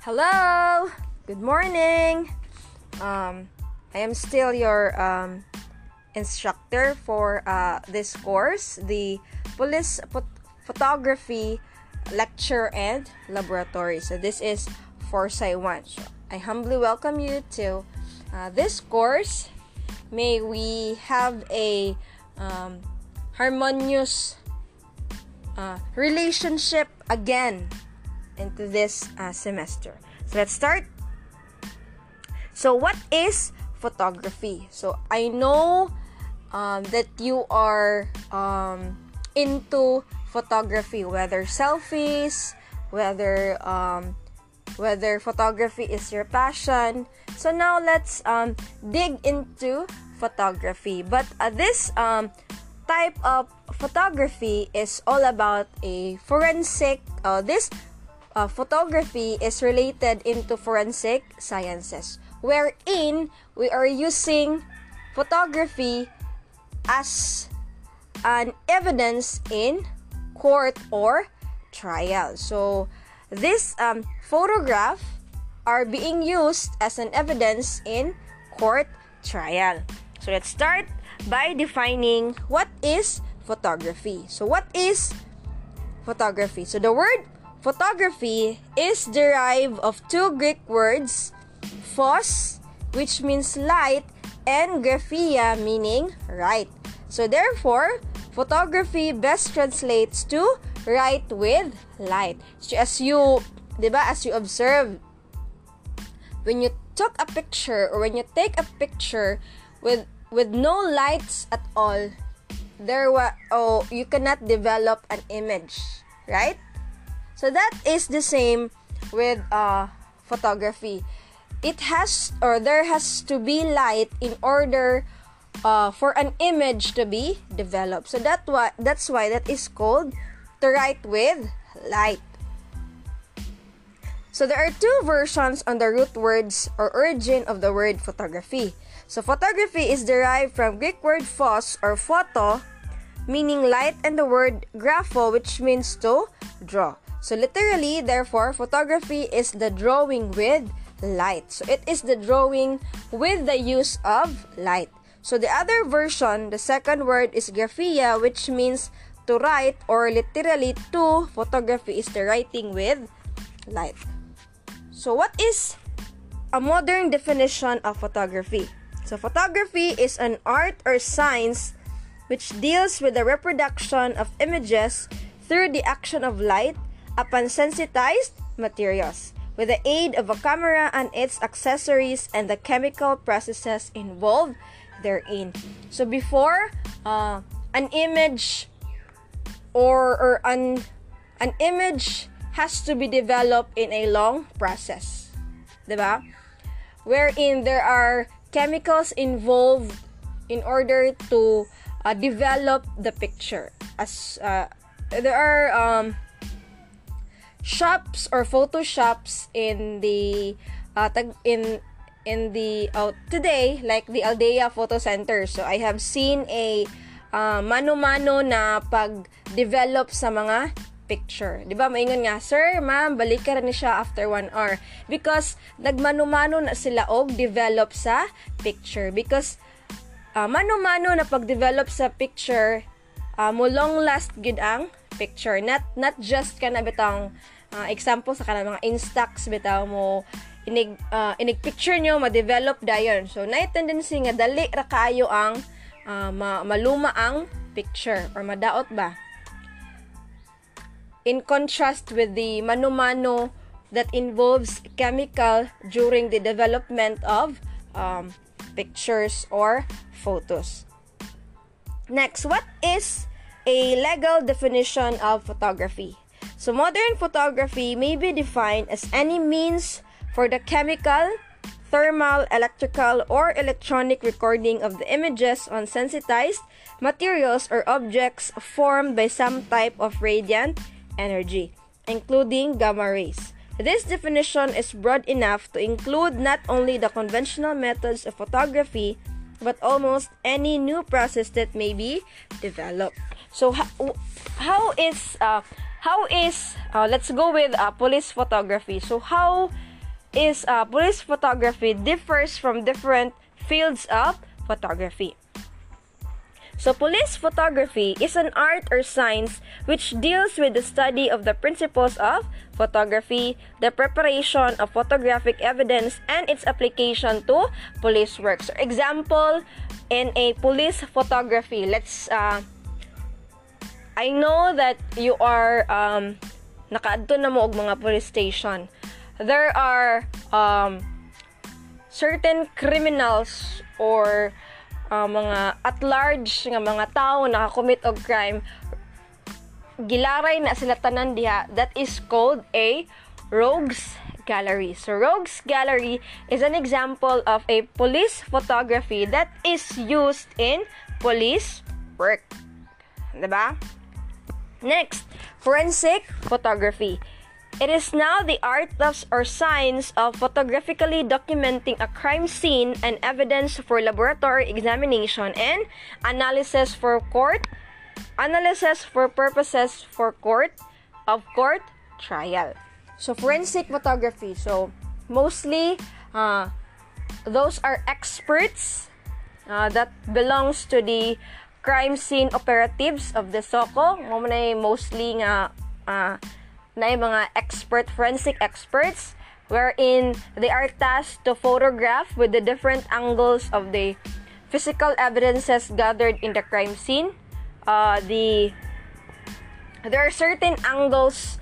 [0.00, 0.88] Hello,
[1.26, 2.32] good morning.
[3.04, 3.52] Um,
[3.92, 5.44] I am still your um,
[6.14, 9.20] instructor for uh, this course, the
[9.58, 11.60] Police Phot- Photography
[12.16, 14.00] Lecture and Laboratory.
[14.00, 14.64] So, this is
[15.10, 15.84] Forensic 1.
[15.84, 17.84] So, I humbly welcome you to
[18.32, 19.50] uh, this course.
[20.10, 21.94] May we have a
[22.38, 22.80] um,
[23.36, 24.36] harmonious
[25.58, 27.68] uh, relationship again
[28.40, 30.00] into this uh, semester.
[30.26, 30.88] So let's start.
[32.56, 34.68] So what is photography?
[34.72, 35.92] So I know
[36.52, 38.96] um, that you are um,
[39.34, 42.54] into photography, whether selfies,
[42.90, 44.16] whether um,
[44.76, 47.06] whether photography is your passion.
[47.36, 49.86] So now let's um, dig into
[50.18, 51.02] photography.
[51.02, 52.30] But uh, this um,
[52.86, 53.48] type of
[53.80, 57.00] photography is all about a forensic.
[57.24, 57.70] Uh, this
[58.36, 64.62] uh, photography is related into forensic sciences, wherein we are using
[65.14, 66.08] photography
[66.88, 67.48] as
[68.24, 69.84] an evidence in
[70.34, 71.26] court or
[71.72, 72.36] trial.
[72.36, 72.88] So
[73.30, 75.02] this um, photograph
[75.66, 78.14] are being used as an evidence in
[78.56, 78.88] court
[79.22, 79.82] trial.
[80.20, 80.88] So let's start
[81.28, 84.24] by defining what is photography.
[84.28, 85.12] So what is
[86.04, 86.64] photography?
[86.64, 87.24] So the word
[87.60, 91.32] photography is derived of two Greek words,
[91.94, 92.60] phos,
[92.92, 94.04] which means light,
[94.46, 96.68] and graphia, meaning write.
[97.08, 98.00] So therefore,
[98.32, 100.42] photography best translates to
[100.86, 102.40] write with light.
[102.60, 103.42] So as you,
[103.78, 104.98] diba, as you observe,
[106.44, 109.40] when you took a picture or when you take a picture
[109.80, 112.10] with with no lights at all,
[112.78, 115.80] there wa- oh you cannot develop an image,
[116.28, 116.56] right?
[117.40, 118.68] So that is the same
[119.16, 119.88] with uh,
[120.28, 121.00] photography.
[121.64, 125.08] It has or there has to be light in order
[125.64, 128.12] uh, for an image to be developed.
[128.12, 130.12] So that why that's why that is called
[130.60, 131.48] to write with
[131.88, 132.20] light.
[134.36, 138.76] So there are two versions on the root words or origin of the word photography.
[139.08, 142.60] So photography is derived from Greek word phos or photo,
[143.24, 146.28] meaning light, and the word grapho, which means to
[146.68, 146.99] draw.
[147.20, 150.68] So literally, therefore, photography is the drawing with
[151.02, 151.52] light.
[151.52, 152.80] So it is the drawing
[153.12, 154.88] with the use of light.
[155.22, 158.90] So the other version, the second word is graphia, which means
[159.26, 162.98] to write or literally to photography is the writing with
[163.68, 163.96] light.
[164.90, 165.76] So what is
[166.52, 168.68] a modern definition of photography?
[169.04, 171.74] So, photography is an art or science
[172.28, 175.08] which deals with the reproduction of images
[175.48, 176.76] through the action of light
[177.20, 183.16] upon sensitized materials with the aid of a camera and its accessories and the chemical
[183.16, 184.56] processes involved
[185.04, 185.52] therein.
[185.92, 186.72] So, before
[187.04, 187.44] uh,
[187.74, 188.68] an image
[189.76, 190.82] or, or an,
[191.40, 195.30] an image has to be developed in a long process.
[195.88, 196.24] Diba?
[197.04, 199.94] Wherein there are chemicals involved
[200.48, 201.66] in order to
[202.04, 204.66] uh, develop the picture as uh,
[205.10, 206.16] there are um,
[207.62, 210.56] shops or photo shops in the
[210.96, 211.80] uh, tag, in
[212.24, 216.84] in the uh, today like the Aldea Photo Center so I have seen a
[217.32, 220.74] uh, mano-mano na pag-develop sa mga
[221.10, 221.66] picture.
[221.66, 221.90] 'Di ba?
[221.90, 224.78] Maingon nga, "Sir, ma'am, balik ka ni siya after one hour."
[225.10, 228.30] Because nagmano-mano na sila og develop sa
[228.62, 229.58] picture because
[230.38, 232.86] uh, mano-mano na pag-develop sa picture
[233.34, 234.86] uh, mo long last gid ang
[235.20, 235.60] picture.
[235.60, 237.36] Not not just kana bitang
[237.76, 240.24] uh, example sa kana mga instax bitaw mo
[240.64, 243.28] inig uh, inig picture nyo ma-develop dayon.
[243.28, 245.60] So na tendency nga dali ra kaayo ang
[246.08, 247.44] uh, ma- maluma ang
[247.76, 249.12] picture or madaot ba
[251.24, 253.52] in contrast with the mano-mano
[253.92, 257.60] that involves chemical during the development of
[257.94, 258.32] um,
[258.76, 260.86] pictures or photos.
[262.08, 263.26] Next, what is
[263.70, 266.18] a legal definition of photography?
[266.58, 270.02] So, modern photography may be defined as any means
[270.34, 271.38] for the chemical,
[271.86, 276.60] thermal, electrical, or electronic recording of the images on sensitized
[277.00, 280.82] materials or objects formed by some type of radiant
[281.16, 281.72] energy,
[282.10, 283.54] including gamma rays.
[283.78, 289.16] This definition is broad enough to include not only the conventional methods of photography,
[289.62, 292.20] but almost any new process that may be
[292.60, 293.16] developed.
[293.52, 294.14] So, how,
[294.58, 295.62] how is uh,
[296.00, 299.00] how is uh, let's go with uh, police photography.
[299.00, 299.70] So, how
[300.32, 303.34] is uh, police photography differs from different
[303.66, 305.34] fields of photography.
[306.80, 311.52] So, police photography is an art or science which deals with the study of the
[311.52, 317.68] principles of photography, the preparation of photographic evidence, and its application to
[318.00, 318.62] police work.
[318.64, 319.60] So, example,
[320.08, 322.64] in a police photography, let's, uh,
[324.20, 326.36] I know that you are, um,
[326.92, 328.92] nakaadto na mo og mga police station.
[329.40, 331.00] There are, um,
[332.12, 334.52] certain criminals or
[335.08, 338.60] uh, mga at large nga mga tao nakakommit og crime.
[339.96, 341.72] Gilaray na sila tanan diha.
[341.72, 343.08] That is called a
[343.48, 344.92] rogues gallery.
[344.92, 346.20] So rogues gallery
[346.52, 350.84] is an example of a police photography that is used in
[351.24, 351.80] police
[352.20, 352.44] work.
[353.32, 353.80] Diba
[354.82, 355.24] next
[355.58, 357.20] forensic photography
[357.78, 363.16] It is now the art of or science of photographically documenting a crime scene and
[363.22, 365.86] evidence for laboratory examination and
[366.26, 367.70] analysis for court
[368.36, 370.72] analysis for purposes for court
[371.28, 371.80] of court
[372.18, 372.74] trial.
[373.16, 374.52] So forensic photography.
[374.54, 374.90] So
[375.28, 375.96] mostly
[376.34, 376.68] uh,
[377.44, 379.08] those are experts
[379.68, 381.38] uh, that belongs to the
[381.82, 384.16] crime scene operatives of the SOCO.
[384.20, 384.40] Mo
[384.76, 385.72] mostly nga
[386.06, 386.36] uh,
[386.96, 389.34] na mga expert, forensic experts,
[389.68, 394.16] wherein they are tasked to photograph with the different angles of the
[394.68, 397.32] physical evidences gathered in the crime scene.
[397.86, 398.72] Uh, the
[400.04, 401.60] there are certain angles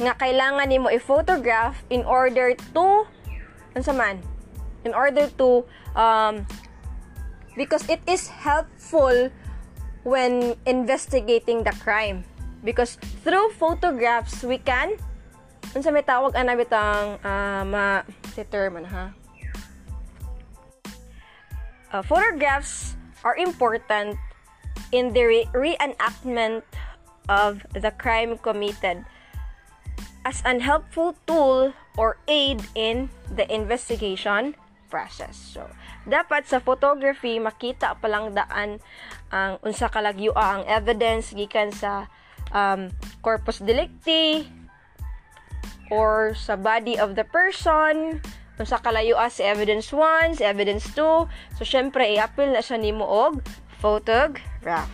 [0.00, 3.04] nga kailangan nimo i-photograph in order to
[3.76, 4.22] unsa man
[4.84, 5.62] in order to
[5.92, 6.46] um,
[7.58, 9.28] because it is helpful
[10.02, 12.24] when investigating the crime
[12.64, 14.96] because through photographs we can
[15.76, 18.02] unsa may tawag ana bitang uh, ma
[18.32, 19.12] si term ha
[21.92, 24.16] uh, photographs are important
[24.92, 26.64] in the re- reenactment
[27.28, 29.04] of the crime committed
[30.24, 34.54] as an helpful tool or aid in the investigation
[34.90, 35.36] process.
[35.36, 35.70] So,
[36.08, 38.80] dapat sa photography makita pa lang daan
[39.28, 42.08] ang unsa kalagyo ang evidence gikan sa
[42.56, 42.88] um,
[43.20, 44.48] corpus delicti
[45.90, 48.22] or sa body of the person
[48.60, 51.56] kung sa kalayo si evidence 1, si evidence 2.
[51.56, 53.40] So, syempre, i-appeal na siya ni mo og
[53.80, 54.92] photograph.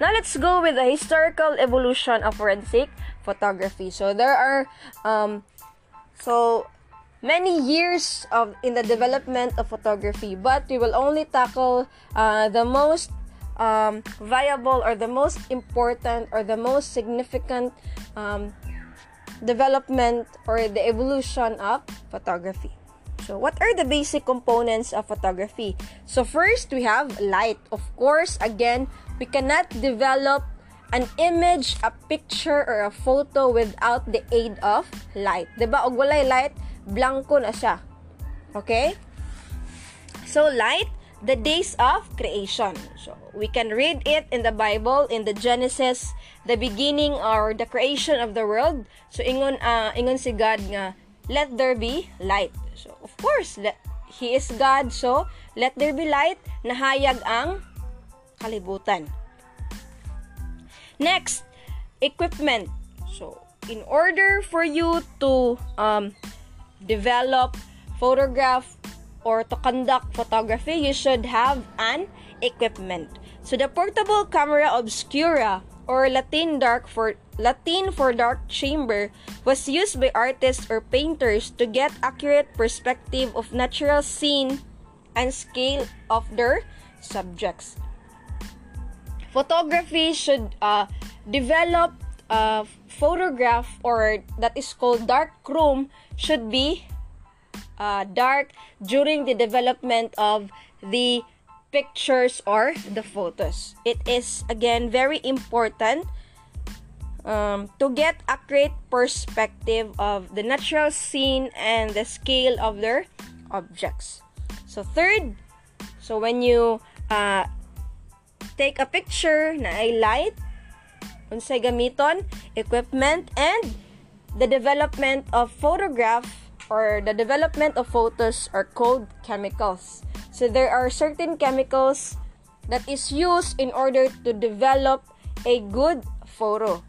[0.00, 2.88] Now, let's go with the historical evolution of forensic
[3.20, 3.92] photography.
[3.92, 4.64] So, there are,
[5.04, 5.44] um,
[6.16, 6.64] so,
[7.24, 12.64] many years of in the development of photography, but we will only tackle uh, the
[12.64, 13.10] most
[13.56, 17.72] um, viable or the most important or the most significant
[18.14, 18.52] um,
[19.42, 21.80] development or the evolution of
[22.12, 22.70] photography.
[23.24, 25.76] So, what are the basic components of photography?
[26.04, 27.56] So, first, we have light.
[27.72, 28.86] Of course, again,
[29.18, 30.44] we cannot develop
[30.92, 34.84] an image, a picture, or a photo without the aid of
[35.16, 35.48] light.
[35.56, 35.88] Diba?
[35.88, 36.52] Og walay light,
[36.86, 37.80] blanco na siya.
[38.54, 38.94] Okay?
[40.28, 40.88] So, light
[41.24, 42.76] the days of creation.
[43.00, 46.12] So we can read it in the Bible in the Genesis,
[46.44, 48.84] the beginning or the creation of the world.
[49.08, 50.92] So ingon uh, ingon si God nga
[51.32, 52.52] let there be light.
[52.76, 53.80] So of course, let,
[54.12, 54.92] he is God.
[54.92, 57.64] So let there be light nahayag ang
[58.38, 59.08] kalibutan.
[61.00, 61.42] Next,
[62.04, 62.68] equipment.
[63.08, 63.40] So
[63.72, 66.12] in order for you to um,
[66.86, 67.56] develop,
[67.98, 68.76] photograph,
[69.24, 72.06] or to conduct photography, you should have an
[72.42, 73.08] equipment.
[73.42, 79.10] So the portable camera obscura or Latin dark for Latin for dark chamber
[79.44, 84.60] was used by artists or painters to get accurate perspective of natural scene
[85.16, 86.62] and scale of their
[87.00, 87.76] subjects.
[89.32, 90.86] Photography should uh,
[91.28, 91.92] develop
[92.30, 96.86] a photograph or that is called dark room should be
[97.78, 98.52] uh, dark
[98.82, 100.50] during the development of
[100.82, 101.22] the
[101.72, 103.74] pictures or the photos.
[103.84, 106.06] It is again very important
[107.24, 113.06] um, to get a great perspective of the natural scene and the scale of their
[113.50, 114.22] objects.
[114.66, 115.34] So third,
[115.98, 116.80] so when you
[117.10, 117.46] uh,
[118.56, 120.34] take a picture na ay light,
[121.30, 122.22] unsay gamiton,
[122.54, 123.74] equipment, and
[124.38, 130.02] the development of photograph or the development of photos are called chemicals.
[130.32, 132.16] So there are certain chemicals
[132.68, 135.04] that is used in order to develop
[135.46, 136.82] a good photo.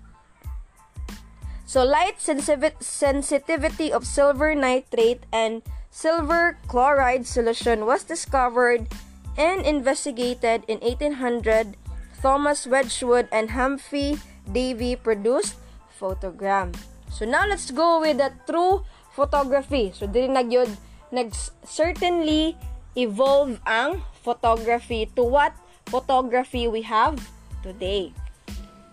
[1.65, 5.61] So light sensitivity of silver nitrate and
[5.91, 8.87] silver chloride solution was discovered
[9.37, 11.75] and investigated in 1800.
[12.21, 14.17] Thomas Wedgwood and Humphrey
[14.49, 15.57] Davy produced
[15.99, 16.73] photogram.
[17.15, 18.83] So now let's go with the true
[19.15, 19.95] photography.
[19.95, 20.67] So dili nagyod
[21.15, 21.31] nag
[21.63, 22.59] certainly
[22.99, 25.55] evolve ang photography to what
[25.87, 27.15] photography we have
[27.63, 28.11] today.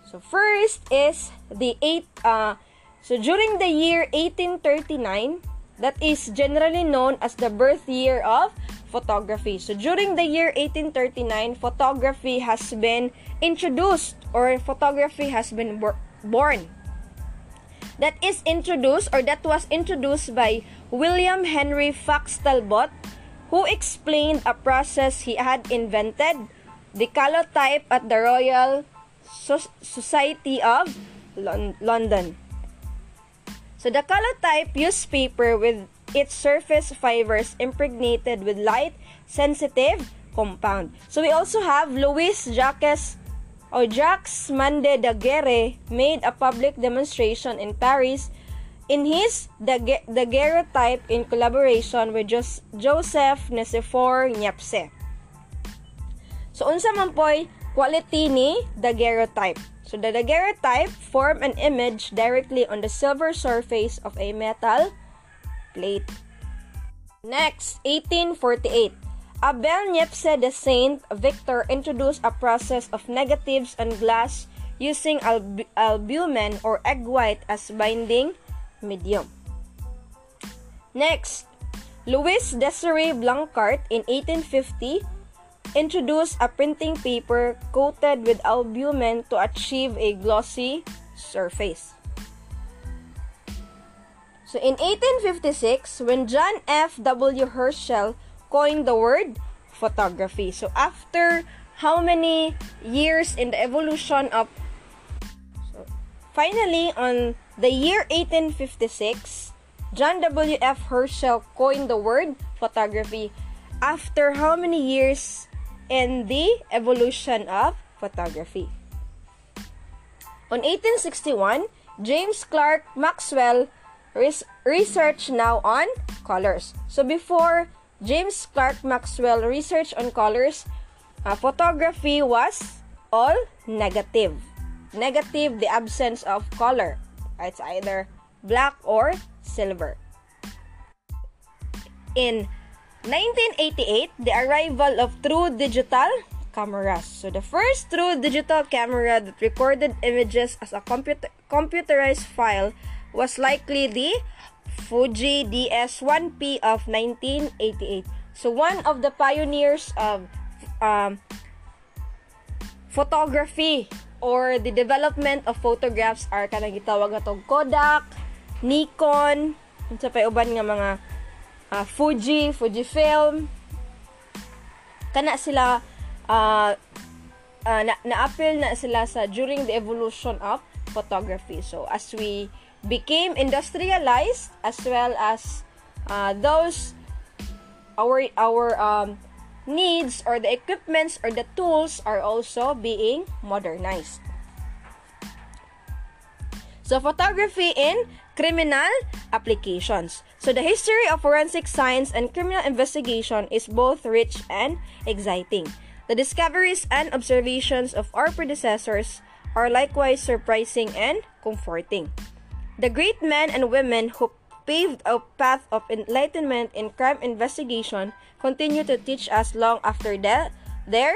[0.07, 2.55] So first is the eight uh
[3.03, 5.43] so during the year 1839
[5.83, 8.55] that is generally known as the birth year of
[8.87, 9.59] photography.
[9.59, 13.11] So during the year 1839 photography has been
[13.43, 15.83] introduced or photography has been
[16.23, 16.71] born.
[17.99, 22.89] That is introduced or that was introduced by William Henry Fox Talbot
[23.53, 26.49] who explained a process he had invented,
[26.89, 28.81] the calotype at the Royal
[29.21, 30.89] so- Society of
[31.37, 32.33] Lon- London.
[33.77, 35.85] So the calotype used paper with
[36.17, 38.97] its surface fibers impregnated with light
[39.27, 40.97] sensitive compound.
[41.05, 42.97] So we also have Louis Jacques
[43.89, 48.29] Jacques Mande Daguerre made a public demonstration in Paris
[48.89, 54.91] in his daguerreotype in collaboration with Joseph Nicephore Niepce.
[56.53, 59.57] So unsa man po'y Quality ni daguerreotype.
[59.81, 64.93] So the daguerreotype form an image directly on the silver surface of a metal
[65.73, 66.05] plate.
[67.25, 68.93] Next, 1848.
[69.43, 74.47] Abel Niepce de Saint Victor introduced a process of negatives on glass
[74.79, 78.31] using alb- albumen or egg white as binding
[78.79, 79.27] medium.
[80.95, 81.51] Next,
[82.07, 85.03] Louis Desiree Blanquart in 1850
[85.75, 90.87] introduced a printing paper coated with albumen to achieve a glossy
[91.19, 91.91] surface.
[94.47, 96.95] So in 1856, when John F.
[97.01, 97.43] W.
[97.51, 98.15] Herschel
[98.53, 99.41] coined the word
[99.73, 100.53] photography.
[100.53, 101.41] So after
[101.81, 102.53] how many
[102.85, 104.45] years in the evolution of
[105.73, 105.81] so
[106.37, 109.57] finally on the year 1856,
[109.97, 110.61] John W.
[110.61, 110.85] F.
[110.85, 113.33] Herschel coined the word photography.
[113.81, 115.49] After how many years
[115.89, 118.69] in the evolution of photography.
[120.53, 121.67] On 1861,
[122.01, 123.67] James Clerk Maxwell
[124.13, 125.89] res- researched now on
[126.23, 126.73] colors.
[126.87, 127.67] So before
[128.03, 130.67] James Clerk Maxwell research on colors,
[131.23, 132.83] uh, photography was
[133.15, 134.35] all negative.
[134.91, 136.99] Negative, the absence of color.
[137.39, 138.07] It's either
[138.43, 139.95] black or silver.
[142.15, 142.51] In
[143.07, 146.11] 1988, the arrival of true digital
[146.51, 147.07] cameras.
[147.07, 152.73] So the first true digital camera that recorded images as a computer computerized file
[153.13, 154.11] was likely the
[154.87, 158.05] Fuji DS1P of 1988.
[158.33, 160.25] So one of the pioneers of
[160.81, 161.21] um,
[162.89, 163.89] photography
[164.21, 168.07] or the development of photographs are kanang gitawag atong Kodak,
[168.63, 169.53] Nikon,
[169.99, 170.89] pa uban nga mga
[171.75, 173.51] uh, Fuji, Fujifilm.
[175.13, 175.83] Kana sila
[176.25, 176.71] uh,
[177.67, 180.63] uh, na na-appeal na sila sa during the evolution of
[180.95, 181.59] photography.
[181.61, 182.47] So as we
[182.87, 185.63] became industrialized as well as
[186.07, 186.93] uh, those
[187.97, 189.17] our our um,
[189.65, 194.19] needs or the equipments or the tools are also being modernized.
[196.83, 198.91] So photography in criminal
[199.31, 200.21] applications.
[200.37, 205.71] So the history of forensic science and criminal investigation is both rich and exciting.
[206.09, 209.23] The discoveries and observations of our predecessors
[209.55, 212.11] are likewise surprising and comforting.
[212.79, 214.31] The great men and women who
[214.65, 220.51] paved a path of enlightenment in crime investigation continue to teach us long after de-
[220.87, 221.13] their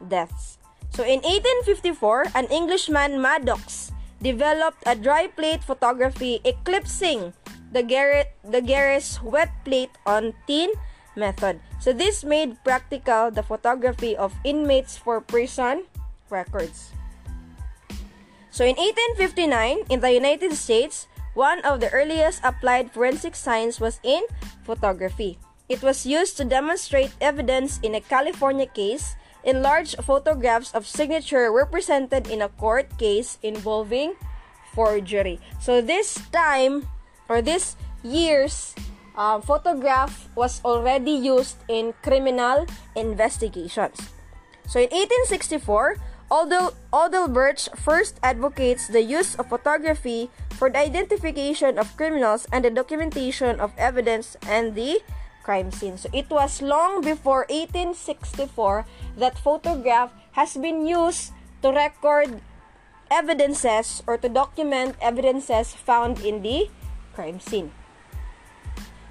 [0.00, 0.58] deaths.
[0.90, 7.36] So in 1854, an Englishman Maddox developed a dry plate photography eclipsing
[7.72, 10.72] the Garrett the Garris wet plate on tin
[11.16, 11.60] method.
[11.80, 15.84] So this made practical the photography of inmates for prison
[16.32, 16.95] records.
[18.56, 24.00] So in 1859 in the United States, one of the earliest applied forensic science was
[24.00, 24.24] in
[24.64, 25.36] photography.
[25.68, 29.12] It was used to demonstrate evidence in a California case
[29.44, 34.16] enlarged photographs of signature were presented in a court case involving
[34.72, 35.36] forgery.
[35.60, 36.88] So this time
[37.28, 38.72] or this year's
[39.20, 42.64] uh, photograph was already used in criminal
[42.96, 44.00] investigations.
[44.64, 52.46] So in 1864, Odelbrecht first advocates the use of photography for the identification of criminals
[52.50, 55.00] and the documentation of evidence and the
[55.44, 55.96] crime scene.
[55.96, 58.86] So it was long before 1864
[59.18, 61.30] that photograph has been used
[61.62, 62.42] to record
[63.10, 66.66] evidences or to document evidences found in the
[67.14, 67.70] crime scene.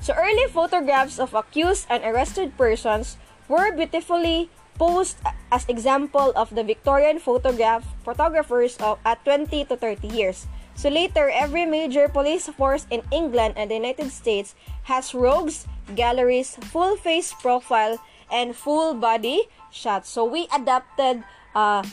[0.01, 3.15] So early photographs of accused and arrested persons
[3.48, 5.17] were beautifully posed
[5.51, 10.48] as example of the Victorian photograph photographers of at 20 to 30 years.
[10.75, 15.65] So later, every major police force in England and the United States has rogues,
[15.96, 17.98] galleries, full face profile,
[18.32, 20.10] and full body shots.
[20.10, 21.24] So we adapted
[21.55, 21.84] uh,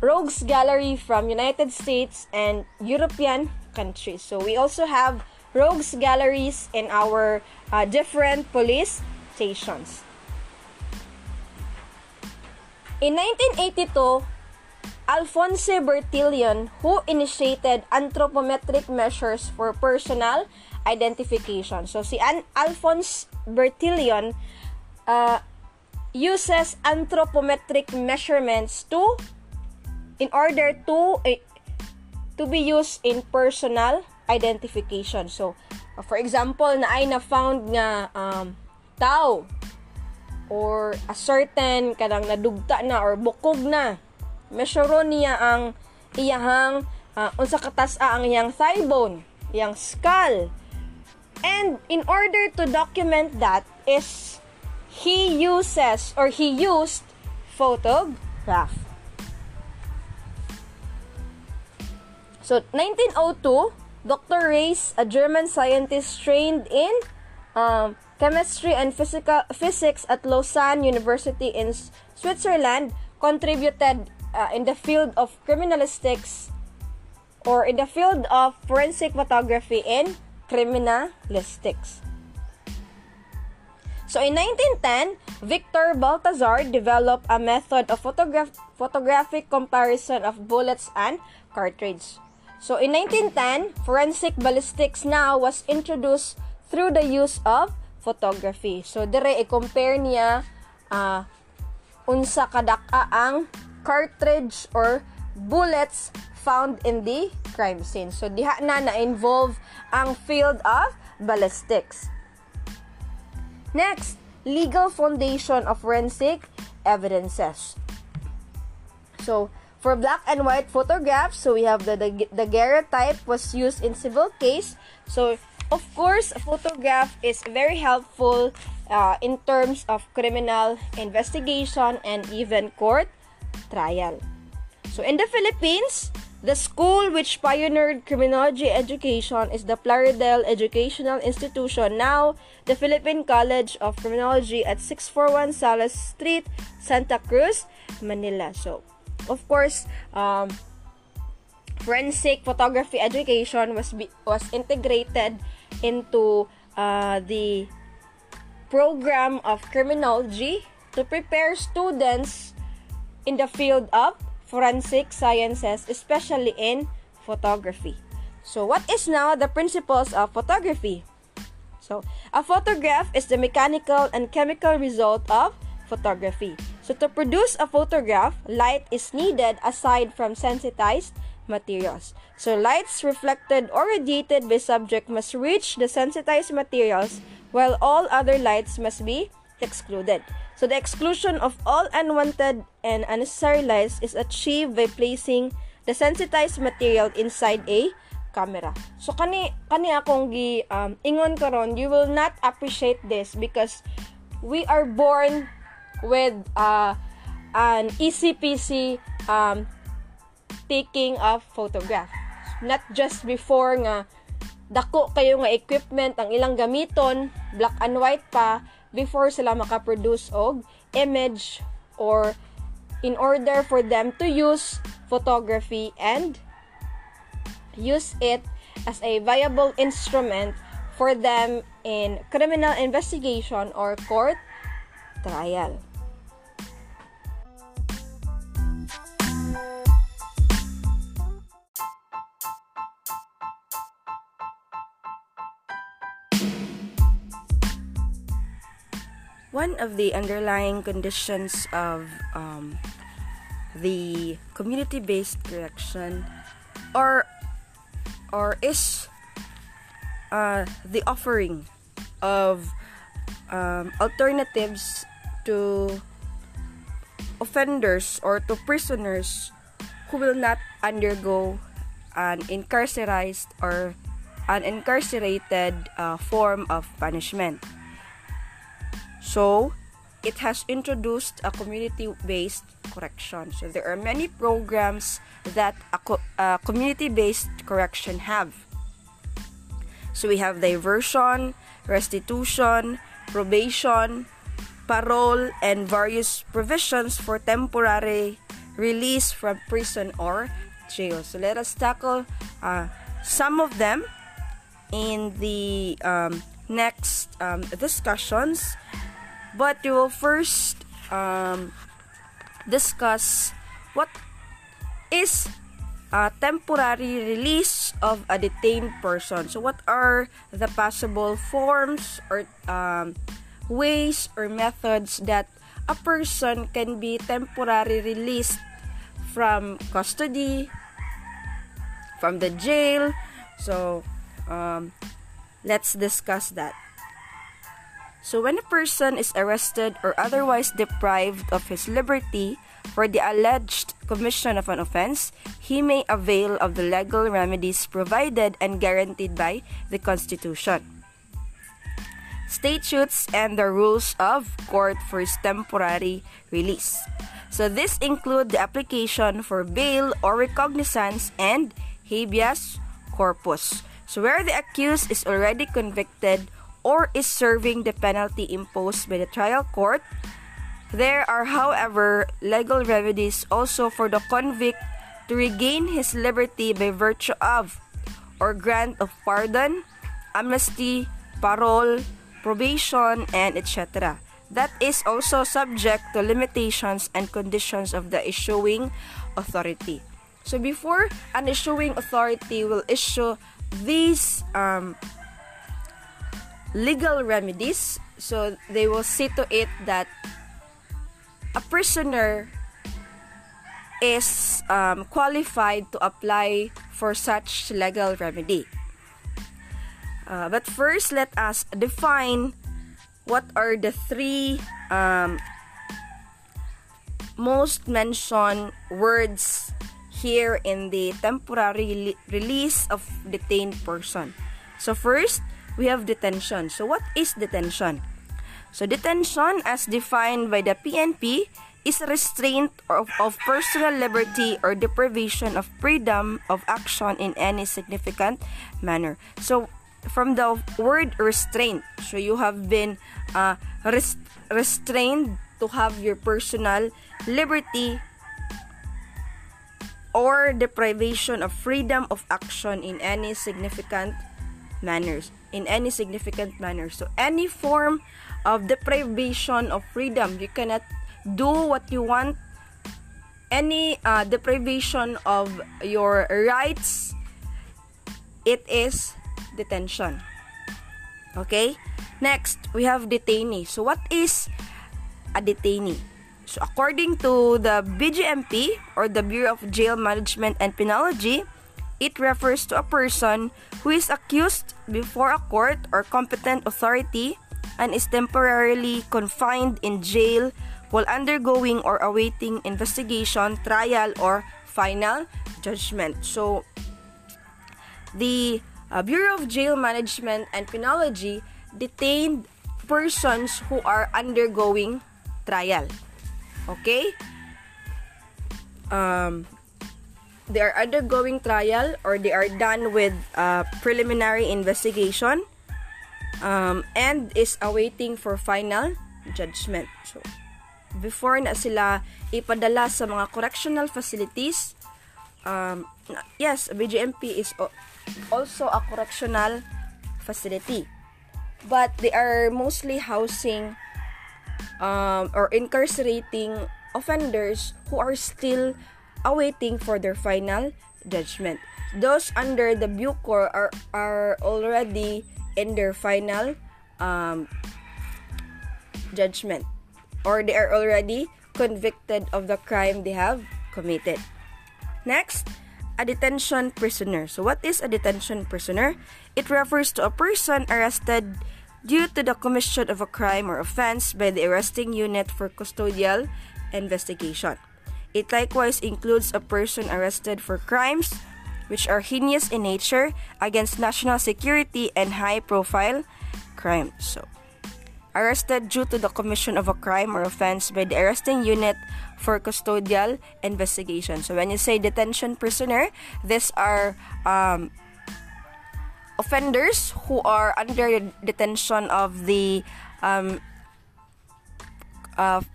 [0.00, 4.22] rogues gallery from United States and European countries.
[4.22, 5.22] So we also have
[5.54, 9.02] rogues galleries in our uh, different police
[9.34, 10.02] stations.
[13.00, 14.20] In 1982,
[15.08, 20.44] Alphonse Bertillon, who initiated anthropometric measures for personal
[20.86, 21.88] identification.
[21.88, 24.36] So si An Alphonse Bertillon
[25.08, 25.40] uh,
[26.12, 29.16] uses anthropometric measurements to
[30.20, 31.40] in order to uh,
[32.36, 35.32] to be used in personal identification.
[35.32, 35.56] So,
[35.96, 38.54] uh, for example, na ay na found nga um,
[39.00, 39.48] tao
[40.50, 43.96] or a certain kanang nadugta na or bukog na.
[44.50, 45.78] Measure niya ang
[46.18, 49.22] iyahang uh, unsa katasa ang iyang thigh bone,
[49.54, 50.50] iyang skull.
[51.40, 54.42] And in order to document that is
[54.90, 57.06] he uses or he used
[57.54, 58.74] photograph.
[62.42, 64.48] So 1902 Dr.
[64.48, 66.92] Reis, a German scientist trained in
[67.54, 71.72] um, chemistry and physical, physics at Lausanne University in
[72.14, 76.52] Switzerland, contributed uh, in the field of criminalistics
[77.48, 80.14] or in the field of forensic photography in
[80.52, 82.04] criminalistics.
[84.06, 91.22] So in 1910, Victor Balthazard developed a method of photograph- photographic comparison of bullets and
[91.54, 92.18] cartridges.
[92.58, 96.36] So in 1910, forensic ballistics now was introduced
[96.68, 98.82] through the use of photography.
[98.84, 100.42] So dire i-compare niya
[100.90, 101.24] uh,
[102.08, 103.46] unsa kadaka ang
[103.84, 105.04] cartridge or
[105.36, 106.10] bullets
[106.40, 108.10] found in the crime scene.
[108.10, 109.60] So diha na na-involve
[109.92, 112.08] ang field of ballistics.
[113.76, 116.50] Next, legal foundation of forensic
[116.82, 117.78] evidences.
[119.22, 123.96] So, For black and white photographs, so we have the, the daguerreotype was used in
[123.96, 124.76] civil case.
[125.08, 128.52] So, of course, photograph is very helpful
[128.90, 133.08] uh, in terms of criminal investigation and even court
[133.70, 134.18] trial.
[134.90, 136.10] So, in the Philippines,
[136.42, 143.76] the school which pioneered criminology education is the Plaridel Educational Institution, now the Philippine College
[143.80, 146.46] of Criminology at 641 Salas Street,
[146.80, 147.66] Santa Cruz,
[148.02, 148.52] Manila.
[148.54, 148.82] So,
[149.28, 150.50] of course, um,
[151.80, 155.38] forensic photography education was be, was integrated
[155.82, 157.66] into uh, the
[158.70, 162.54] program of criminology to prepare students
[163.26, 164.14] in the field of
[164.46, 166.88] forensic sciences, especially in
[167.22, 167.96] photography.
[168.42, 171.04] So, what is now the principles of photography?
[171.80, 172.02] So,
[172.32, 175.54] a photograph is the mechanical and chemical result of
[175.90, 176.54] photography.
[176.86, 182.14] So to produce a photograph, light is needed aside from sensitized materials.
[182.36, 187.20] So lights reflected or radiated by subject must reach the sensitized materials
[187.52, 190.22] while all other lights must be excluded.
[190.56, 195.52] So the exclusion of all unwanted and unnecessary lights is achieved by placing
[195.86, 197.90] the sensitized material inside a
[198.32, 198.74] camera.
[198.98, 203.82] So kani kani akong gi um, ingon karon you will not appreciate this because
[204.42, 205.48] we are born
[206.02, 206.94] with uh,
[207.54, 209.66] an ECPC um,
[210.70, 212.08] taking of photograph.
[212.62, 214.06] Not just before nga
[214.70, 218.62] dako kayo nga equipment ang ilang gamiton, black and white pa,
[218.94, 220.62] before sila makaproduce og
[220.94, 221.58] image
[221.98, 222.38] or
[223.02, 224.78] in order for them to use
[225.10, 226.38] photography and
[227.74, 228.46] use it
[228.86, 230.54] as a viable instrument
[230.94, 234.38] for them in criminal investigation or court
[235.26, 235.80] trial.
[249.50, 252.78] One of the underlying conditions of um,
[253.74, 256.24] the community-based correction
[256.94, 257.26] or
[258.32, 259.10] or is
[260.30, 261.66] uh, the offering
[262.22, 262.70] of
[263.50, 265.04] um, alternatives
[265.44, 265.98] to
[267.40, 269.50] offenders or to prisoners
[270.10, 271.58] who will not undergo
[272.14, 273.94] an incarcerated or
[274.46, 277.62] an incarcerated uh, form of punishment.
[279.20, 279.72] So,
[280.22, 283.52] it has introduced a community-based correction.
[283.52, 285.20] So there are many programs
[285.54, 288.52] that a, co- a community-based correction have.
[290.12, 291.54] So we have diversion,
[291.86, 294.26] restitution, probation,
[294.86, 298.38] parole, and various provisions for temporary
[298.76, 300.50] release from prison or
[300.92, 301.22] jail.
[301.22, 302.26] So let us tackle
[302.62, 302.88] uh,
[303.24, 304.04] some of them
[304.92, 308.76] in the um, next um, discussions.
[309.56, 310.76] But we will first
[311.10, 311.72] um,
[312.68, 313.52] discuss
[313.94, 314.08] what
[315.10, 315.48] is
[316.12, 319.48] a temporary release of a detained person.
[319.48, 323.14] So, what are the possible forms or um,
[323.68, 325.46] ways or methods that
[325.88, 328.58] a person can be temporarily released
[329.30, 330.70] from custody,
[332.18, 333.14] from the jail?
[333.58, 334.02] So,
[334.48, 334.90] um,
[335.62, 336.74] let's discuss that.
[338.20, 342.60] So, when a person is arrested or otherwise deprived of his liberty
[342.92, 348.56] for the alleged commission of an offense, he may avail of the legal remedies provided
[348.60, 350.84] and guaranteed by the Constitution.
[352.50, 356.98] Statutes and the rules of court for his temporary release.
[357.48, 361.72] So, this include the application for bail or recognizance and
[362.04, 362.78] habeas
[363.16, 363.82] corpus.
[364.06, 366.50] So, where the accused is already convicted
[366.82, 370.02] or is serving the penalty imposed by the trial court.
[370.92, 374.78] There are, however, legal remedies also for the convict
[375.28, 377.78] to regain his liberty by virtue of
[378.40, 379.84] or grant of pardon,
[380.34, 381.06] amnesty,
[381.40, 382.02] parole,
[382.42, 384.18] probation, and etc.
[384.50, 388.90] That is also subject to limitations and conditions of the issuing
[389.36, 390.02] authority.
[390.42, 393.36] So before an issuing authority will issue
[393.86, 394.96] these um,
[396.74, 397.98] legal remedies.
[398.18, 400.06] So they will see to it that
[401.54, 402.48] a prisoner
[404.02, 408.66] is um, qualified to apply for such legal remedy.
[410.26, 412.54] Uh, but first, let us define
[413.24, 415.38] what are the three um,
[417.36, 419.72] most mentioned words
[420.10, 424.34] here in the temporary release of detained person.
[424.78, 425.42] So first,
[425.76, 426.70] we have detention.
[426.70, 428.02] So what is detention?
[428.72, 431.50] So detention as defined by the PNP
[431.84, 438.40] is restraint of, of personal liberty or deprivation of freedom of action in any significant
[438.82, 439.16] manner.
[439.40, 439.68] So
[440.08, 442.98] from the word restraint, so you have been
[443.34, 444.18] uh, rest-
[444.50, 446.90] restrained to have your personal
[447.26, 448.00] liberty
[450.14, 454.14] or deprivation of freedom of action in any significant
[454.82, 456.90] manners in any significant manner.
[456.90, 458.02] So any form
[458.44, 460.82] of deprivation of freedom you cannot
[461.36, 462.36] do what you want.
[463.50, 465.50] Any uh, deprivation of
[465.82, 467.14] your rights
[468.46, 469.12] it is
[469.56, 470.22] detention.
[471.36, 471.76] Okay?
[472.20, 473.66] Next we have detainee.
[473.66, 474.48] So what is
[475.34, 475.98] a detainee?
[476.46, 481.46] So according to the BJMP or the Bureau of Jail Management and Penology
[482.00, 483.52] it refers to a person
[483.84, 487.36] who is accused before a court or competent authority
[487.78, 490.50] and is temporarily confined in jail
[490.90, 495.24] while undergoing or awaiting investigation, trial, or final
[495.62, 496.16] judgment.
[496.24, 496.64] So,
[498.14, 498.60] the
[498.90, 501.42] uh, Bureau of Jail Management and Penology
[501.78, 502.46] detained
[502.88, 505.00] persons who are undergoing
[505.46, 505.86] trial.
[506.68, 507.14] Okay?
[508.90, 509.46] Um,
[510.50, 515.46] they are undergoing trial or they are done with uh, preliminary investigation
[516.42, 518.98] um, and is awaiting for final
[519.34, 519.86] judgment.
[520.04, 520.18] So,
[520.98, 522.02] before na sila
[522.34, 524.74] ipadala sa mga correctional facilities,
[525.46, 525.86] um,
[526.38, 527.54] yes, BJMP is
[528.34, 529.62] also a correctional
[530.18, 530.90] facility.
[531.68, 533.76] But they are mostly housing
[534.80, 536.56] um, or incarcerating
[536.96, 538.74] offenders who are still
[539.24, 540.72] awaiting for their final
[541.08, 541.60] judgment.
[541.96, 545.24] Those under the Bucor are, are already
[545.56, 546.54] in their final
[547.00, 547.48] um,
[549.14, 549.66] judgment
[550.24, 554.18] or they are already convicted of the crime they have committed.
[555.04, 555.48] Next,
[555.98, 557.26] a detention prisoner.
[557.26, 558.96] So, what is a detention prisoner?
[559.36, 561.36] It refers to a person arrested
[561.84, 566.28] due to the commission of a crime or offense by the arresting unit for custodial
[566.72, 567.56] investigation.
[568.12, 571.14] It likewise includes a person arrested for crimes
[571.70, 576.02] which are heinous in nature against national security and high profile
[576.58, 576.98] crimes.
[576.98, 577.22] So,
[578.10, 581.78] arrested due to the commission of a crime or offense by the arresting unit
[582.18, 584.26] for custodial investigation.
[584.26, 585.94] So, when you say detention prisoner,
[586.26, 587.70] these are um,
[589.14, 592.66] offenders who are under the detention of the
[593.06, 593.38] um,
[595.14, 595.46] uh,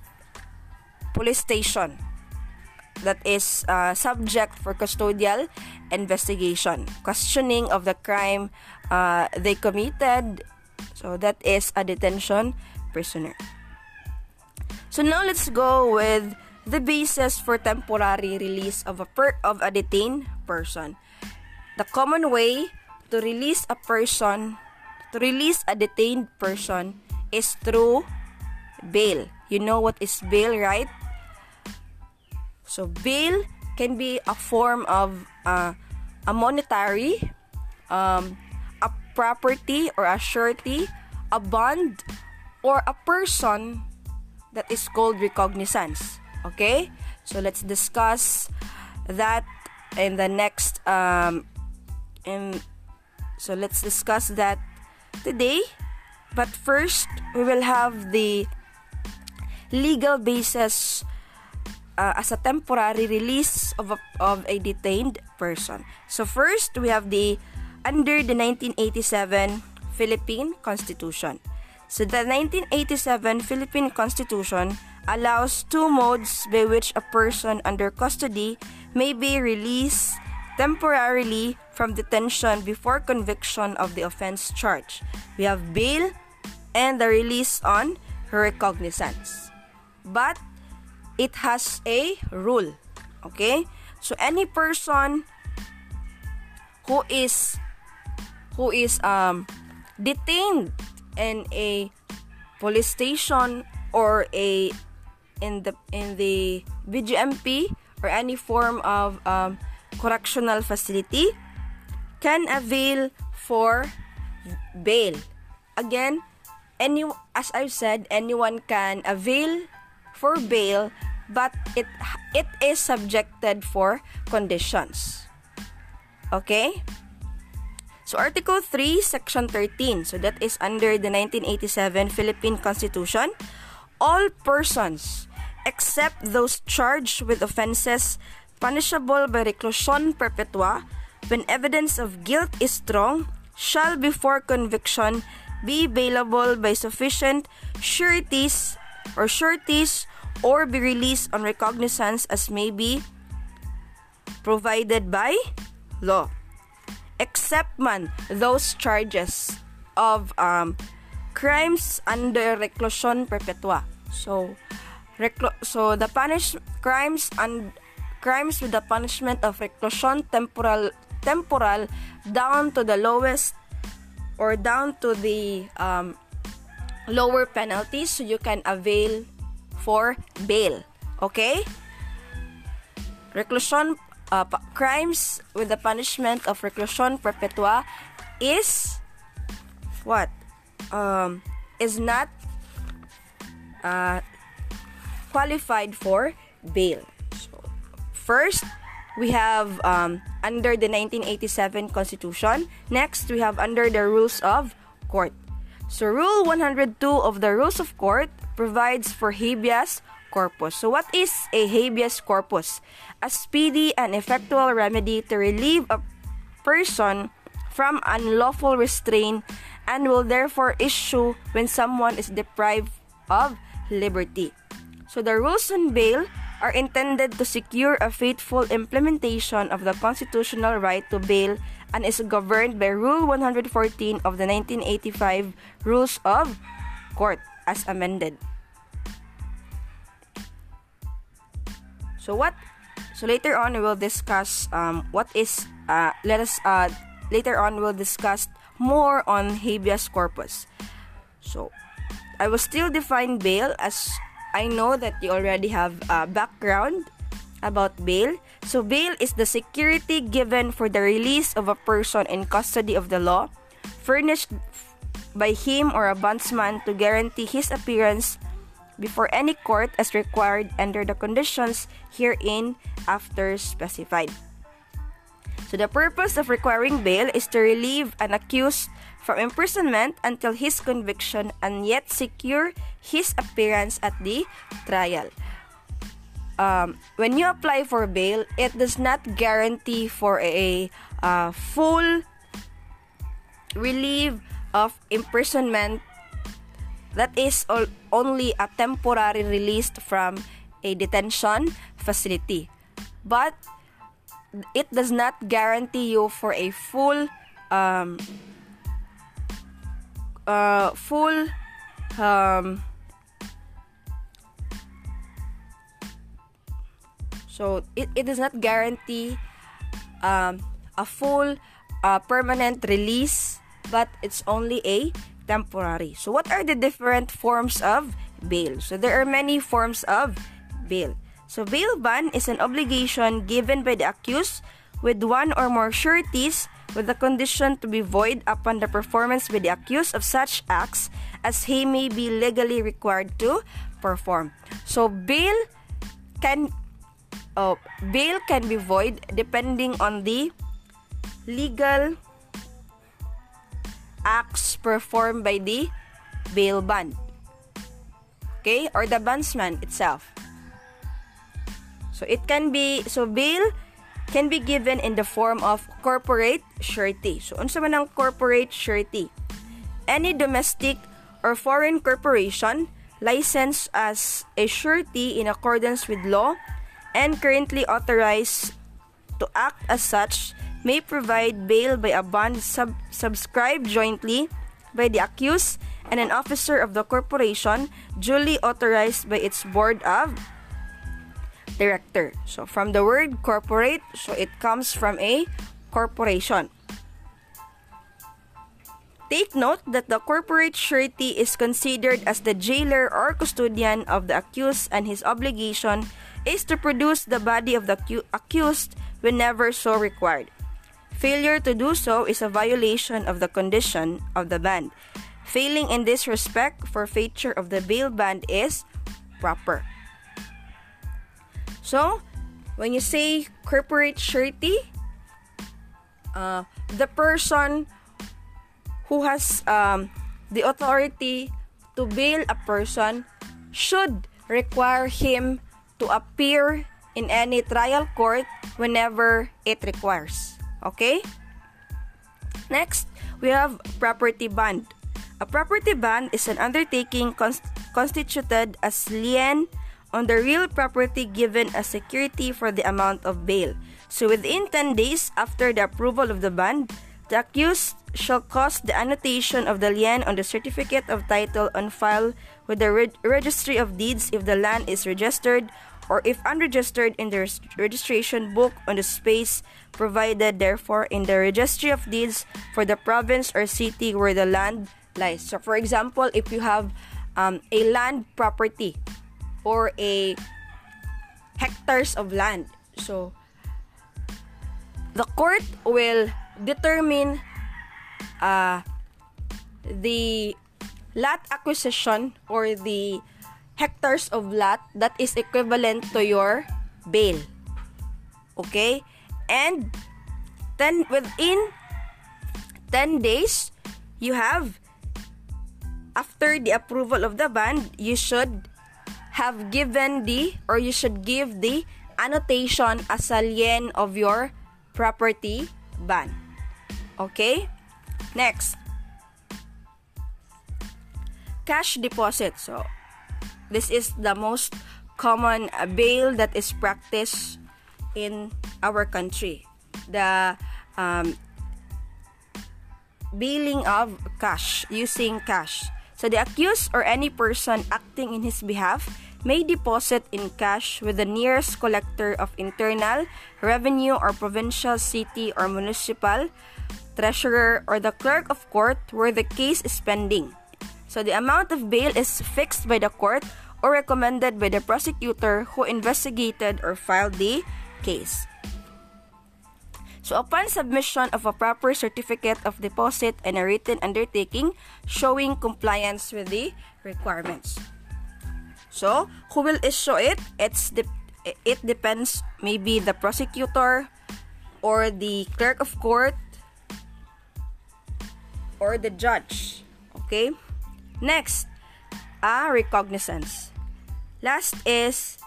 [1.12, 2.00] police station
[3.04, 5.48] that is uh, subject for custodial
[5.92, 8.50] investigation, questioning of the crime
[8.92, 10.44] uh, they committed.
[10.94, 12.54] So that is a detention
[12.94, 13.36] prisoner.
[14.90, 19.70] So now let's go with the basis for temporary release of a per- of a
[19.70, 20.96] detained person.
[21.78, 22.72] The common way
[23.12, 24.58] to release a person,
[25.12, 28.08] to release a detained person is through
[28.92, 29.28] bail.
[29.52, 30.88] You know what is bail, right?
[32.66, 33.44] So bail
[33.78, 35.74] can be a form of uh,
[36.28, 37.22] a monetary,
[37.90, 38.38] um,
[38.82, 40.88] a property or a surety,
[41.32, 42.04] a bond,
[42.64, 43.82] or a person
[44.54, 46.20] that is called recognizance.
[46.46, 46.92] Okay,
[47.24, 48.50] so let's discuss
[49.08, 49.46] that
[49.98, 51.46] in the next um,
[52.26, 52.62] in
[53.38, 54.60] so let's discuss that
[55.24, 55.62] today.
[56.36, 58.46] But first, we will have the
[59.72, 61.04] legal basis
[61.98, 65.86] uh, as a temporary release of a, of a detained person.
[66.08, 67.40] So first, we have the
[67.86, 69.62] under the 1987
[69.94, 71.40] Philippine Constitution.
[71.88, 74.78] So the 1987 Philippine Constitution
[75.08, 78.58] allows two modes by which a person under custody
[78.94, 80.18] may be released
[80.58, 85.04] temporarily from detention before conviction of the offense charge.
[85.38, 86.10] We have bail
[86.74, 87.98] and the release on
[88.32, 89.52] recognizance.
[90.04, 90.40] But
[91.18, 92.76] it has a rule.
[93.26, 93.66] Okay?
[94.02, 95.26] So any person
[96.88, 97.58] who is
[98.56, 99.48] who is um
[100.02, 100.72] detained
[101.18, 101.92] in a
[102.60, 104.72] police station or a
[105.42, 107.72] in the in the BJMP
[108.04, 109.58] or any form of um,
[110.00, 111.32] correctional facility
[112.22, 113.86] can avail for
[114.84, 115.16] bail.
[115.78, 116.22] Again,
[116.80, 117.04] any
[117.36, 119.68] as I've said, anyone can avail
[120.26, 120.90] for bail,
[121.30, 121.86] but it
[122.34, 124.02] it is subjected for
[124.34, 125.30] conditions.
[126.34, 126.82] Okay?
[128.10, 130.06] So Article 3, Section 13.
[130.10, 133.30] So that is under the 1987 Philippine Constitution.
[134.02, 135.30] All persons
[135.66, 138.18] except those charged with offenses
[138.62, 140.86] punishable by reclusion perpetua
[141.30, 145.26] when evidence of guilt is strong shall before conviction
[145.66, 147.50] be bailable by sufficient
[147.82, 148.78] sureties
[149.18, 150.06] or sureties
[150.44, 153.04] or be released on recognizance as may be
[154.44, 155.36] provided by
[156.02, 156.30] law.
[157.20, 159.56] Except man those charges
[159.96, 160.76] of um,
[161.34, 163.84] crimes under reclusion perpetua.
[164.12, 164.56] So,
[165.18, 167.72] reclu- so the punish crimes and
[168.20, 170.90] crimes with the punishment of reclusion temporal
[171.22, 171.88] temporal
[172.34, 173.54] down to the lowest
[174.38, 176.18] or down to the um,
[177.08, 179.24] lower penalties so you can avail
[179.86, 180.18] for
[180.50, 180.82] bail.
[181.22, 181.62] Okay?
[183.38, 184.02] Reclusion
[184.34, 187.86] uh, crimes with the punishment of reclusion perpetua
[188.42, 188.98] is
[190.02, 190.34] what?
[190.90, 191.46] Um,
[191.78, 192.30] is not
[193.86, 194.26] uh,
[195.30, 196.34] qualified for
[196.74, 197.06] bail.
[197.38, 197.62] So,
[198.14, 198.64] first,
[199.18, 202.68] we have um, under the 1987 Constitution.
[202.90, 204.74] Next, we have under the rules of
[205.10, 205.34] court.
[205.88, 210.76] So Rule 102 of the Rules of Court provides for habeas corpus.
[210.76, 212.82] So what is a habeas corpus?
[213.24, 216.02] A speedy and effectual remedy to relieve a
[216.64, 217.30] person
[217.72, 219.44] from unlawful restraint
[219.88, 222.92] and will therefore issue when someone is deprived
[223.30, 223.56] of
[223.92, 224.52] liberty.
[225.08, 226.26] So the rules on bail
[226.62, 231.58] are intended to secure a faithful implementation of the constitutional right to bail
[231.94, 233.70] and is governed by Rule 114
[234.26, 236.58] of the 1985 Rules of
[237.16, 238.38] Court as amended.
[242.20, 242.54] So what?
[243.14, 245.68] So later on we will discuss um, what is.
[245.88, 246.90] Uh, let us uh,
[247.30, 248.50] later on we'll discuss
[248.80, 250.66] more on habeas corpus.
[251.42, 251.70] So
[252.40, 254.10] I will still define bail as
[254.56, 257.12] I know that you already have a background
[257.64, 258.36] about bail.
[258.64, 263.10] So, bail is the security given for the release of a person in custody of
[263.10, 263.50] the law,
[264.00, 264.50] furnished
[265.36, 268.38] by him or a bondsman to guarantee his appearance
[269.00, 272.76] before any court as required under the conditions herein
[273.08, 274.32] after specified.
[275.68, 278.90] So, the purpose of requiring bail is to relieve an accused
[279.26, 284.46] from imprisonment until his conviction and yet secure his appearance at the
[284.86, 285.28] trial.
[286.58, 292.22] Um, when you apply for bail, it does not guarantee for a, a full
[293.76, 294.40] relief
[294.76, 296.04] of imprisonment
[297.16, 297.64] that is
[298.12, 300.36] only a temporary release from
[300.84, 302.68] a detention facility.
[303.24, 303.56] But
[304.76, 307.32] it does not guarantee you for a full
[307.72, 308.20] um,
[310.46, 311.48] uh, full
[312.20, 312.84] um,
[317.48, 319.40] so it, it does not guarantee
[320.22, 320.60] um,
[320.98, 321.56] a full
[322.04, 323.60] uh, permanent release
[323.92, 325.12] but it's only a
[325.48, 326.14] temporary.
[326.18, 328.16] So what are the different forms of
[328.48, 328.82] bail?
[328.82, 330.38] So there are many forms of
[330.88, 331.18] bail.
[331.48, 334.64] So bail bond is an obligation given by the accused
[335.02, 339.60] with one or more sureties with the condition to be void upon the performance by
[339.60, 341.10] the accused of such acts
[341.44, 343.62] as he may be legally required to
[344.02, 344.52] perform.
[344.86, 345.54] So bail
[346.42, 346.72] can
[347.58, 347.76] uh,
[348.12, 350.52] bail can be void depending on the
[351.48, 352.18] legal
[354.26, 355.88] acts performed by the
[356.58, 357.16] bail bond.
[358.60, 358.90] Okay?
[358.94, 360.34] Or the bondsman itself.
[362.12, 363.70] So it can be so bail
[364.34, 367.40] can be given in the form of corporate surety.
[367.40, 369.30] So, unsa man ang corporate surety?
[370.08, 370.98] Any domestic
[371.46, 372.90] or foreign corporation
[373.22, 376.58] licensed as a surety in accordance with law
[377.14, 378.74] and currently authorized
[379.40, 380.54] to act as such
[380.86, 384.48] may provide bail by a bond sub- subscribed jointly
[384.94, 387.90] by the accused and an officer of the corporation
[388.22, 390.38] duly authorized by its board of
[391.82, 392.32] director.
[392.46, 395.50] So from the word corporate, so it comes from a
[395.92, 396.70] corporation.
[399.26, 404.38] Take note that the corporate surety is considered as the jailer or custodian of the
[404.38, 406.06] accused and his obligation
[406.46, 407.98] is to produce the body of the
[408.32, 408.94] accused
[409.26, 410.54] whenever so required.
[411.26, 414.94] Failure to do so is a violation of the condition of the band.
[415.42, 418.86] Failing in this respect, forfeiture of the bail band is
[419.42, 419.82] proper.
[421.82, 422.22] So,
[422.78, 424.78] when you say corporate surety,
[426.38, 426.62] uh,
[426.94, 427.90] the person
[429.10, 430.14] who has um,
[430.54, 431.50] the authority
[431.98, 433.26] to bail a person
[433.74, 435.58] should require him
[435.98, 436.86] to appear
[437.18, 438.46] in any trial court
[438.78, 440.55] whenever it requires.
[440.86, 441.22] Okay?
[442.70, 443.08] Next,
[443.42, 444.88] we have property bond.
[445.42, 449.68] A property bond is an undertaking const- constituted as lien
[450.14, 453.76] on the real property given as security for the amount of bail.
[454.08, 456.96] So within 10 days after the approval of the bond,
[457.28, 461.90] the accused shall cause the annotation of the lien on the certificate of title on
[461.90, 462.32] file
[462.68, 465.68] with the Re- registry of deeds if the land is registered
[466.08, 469.64] or if unregistered in the registration book on the space
[469.96, 474.92] provided therefore in the registry of deeds for the province or city where the land
[475.18, 475.42] lies.
[475.42, 476.92] So for example, if you have
[477.36, 478.96] um, a land property
[479.64, 480.36] or a
[481.58, 482.68] hectares of land.
[482.98, 483.32] So,
[485.14, 486.30] the court will
[486.64, 487.42] determine
[488.42, 488.82] uh,
[489.84, 490.56] the
[491.16, 493.20] lot acquisition or the
[493.76, 496.66] hectares of lot that is equivalent to your
[497.12, 497.40] bail.
[498.58, 499.04] Okay?
[499.50, 499.92] And
[500.78, 501.70] then within
[502.92, 503.72] 10 days,
[504.20, 504.80] you have
[506.16, 508.70] after the approval of the band, you should
[509.36, 511.84] have given the or you should give the
[512.18, 514.52] annotation as a lien of your
[514.96, 515.68] property
[516.08, 516.32] ban.
[517.20, 517.68] Okay?
[518.34, 518.80] Next.
[521.68, 522.56] Cash deposit.
[522.56, 522.86] So,
[523.70, 524.76] this is the most
[525.18, 527.60] common bail that is practiced
[528.16, 528.52] in
[528.82, 529.68] our country.
[530.10, 530.58] The
[530.98, 531.36] um,
[533.38, 535.86] bailing of cash, using cash.
[536.16, 539.06] So the accused or any person acting in his behalf
[539.46, 543.28] may deposit in cash with the nearest collector of internal
[543.62, 546.50] revenue or provincial, city, or municipal
[547.16, 550.52] treasurer or the clerk of court where the case is pending.
[551.08, 553.46] So the amount of bail is fixed by the court
[553.84, 557.64] or recommended by the prosecutor who investigated or filed the
[558.06, 558.46] case.
[560.26, 564.74] So, upon submission of a proper certificate of deposit and a written undertaking
[565.06, 566.74] showing compliance with the
[567.06, 567.78] requirements.
[568.90, 570.42] So, who will issue it?
[570.58, 571.06] It's de-
[571.62, 574.10] it depends maybe the prosecutor
[574.82, 576.34] or the clerk of court
[578.82, 579.86] or the judge.
[580.26, 580.50] Okay?
[581.22, 581.70] Next,
[582.42, 583.70] a recognizance.
[584.42, 585.38] Last is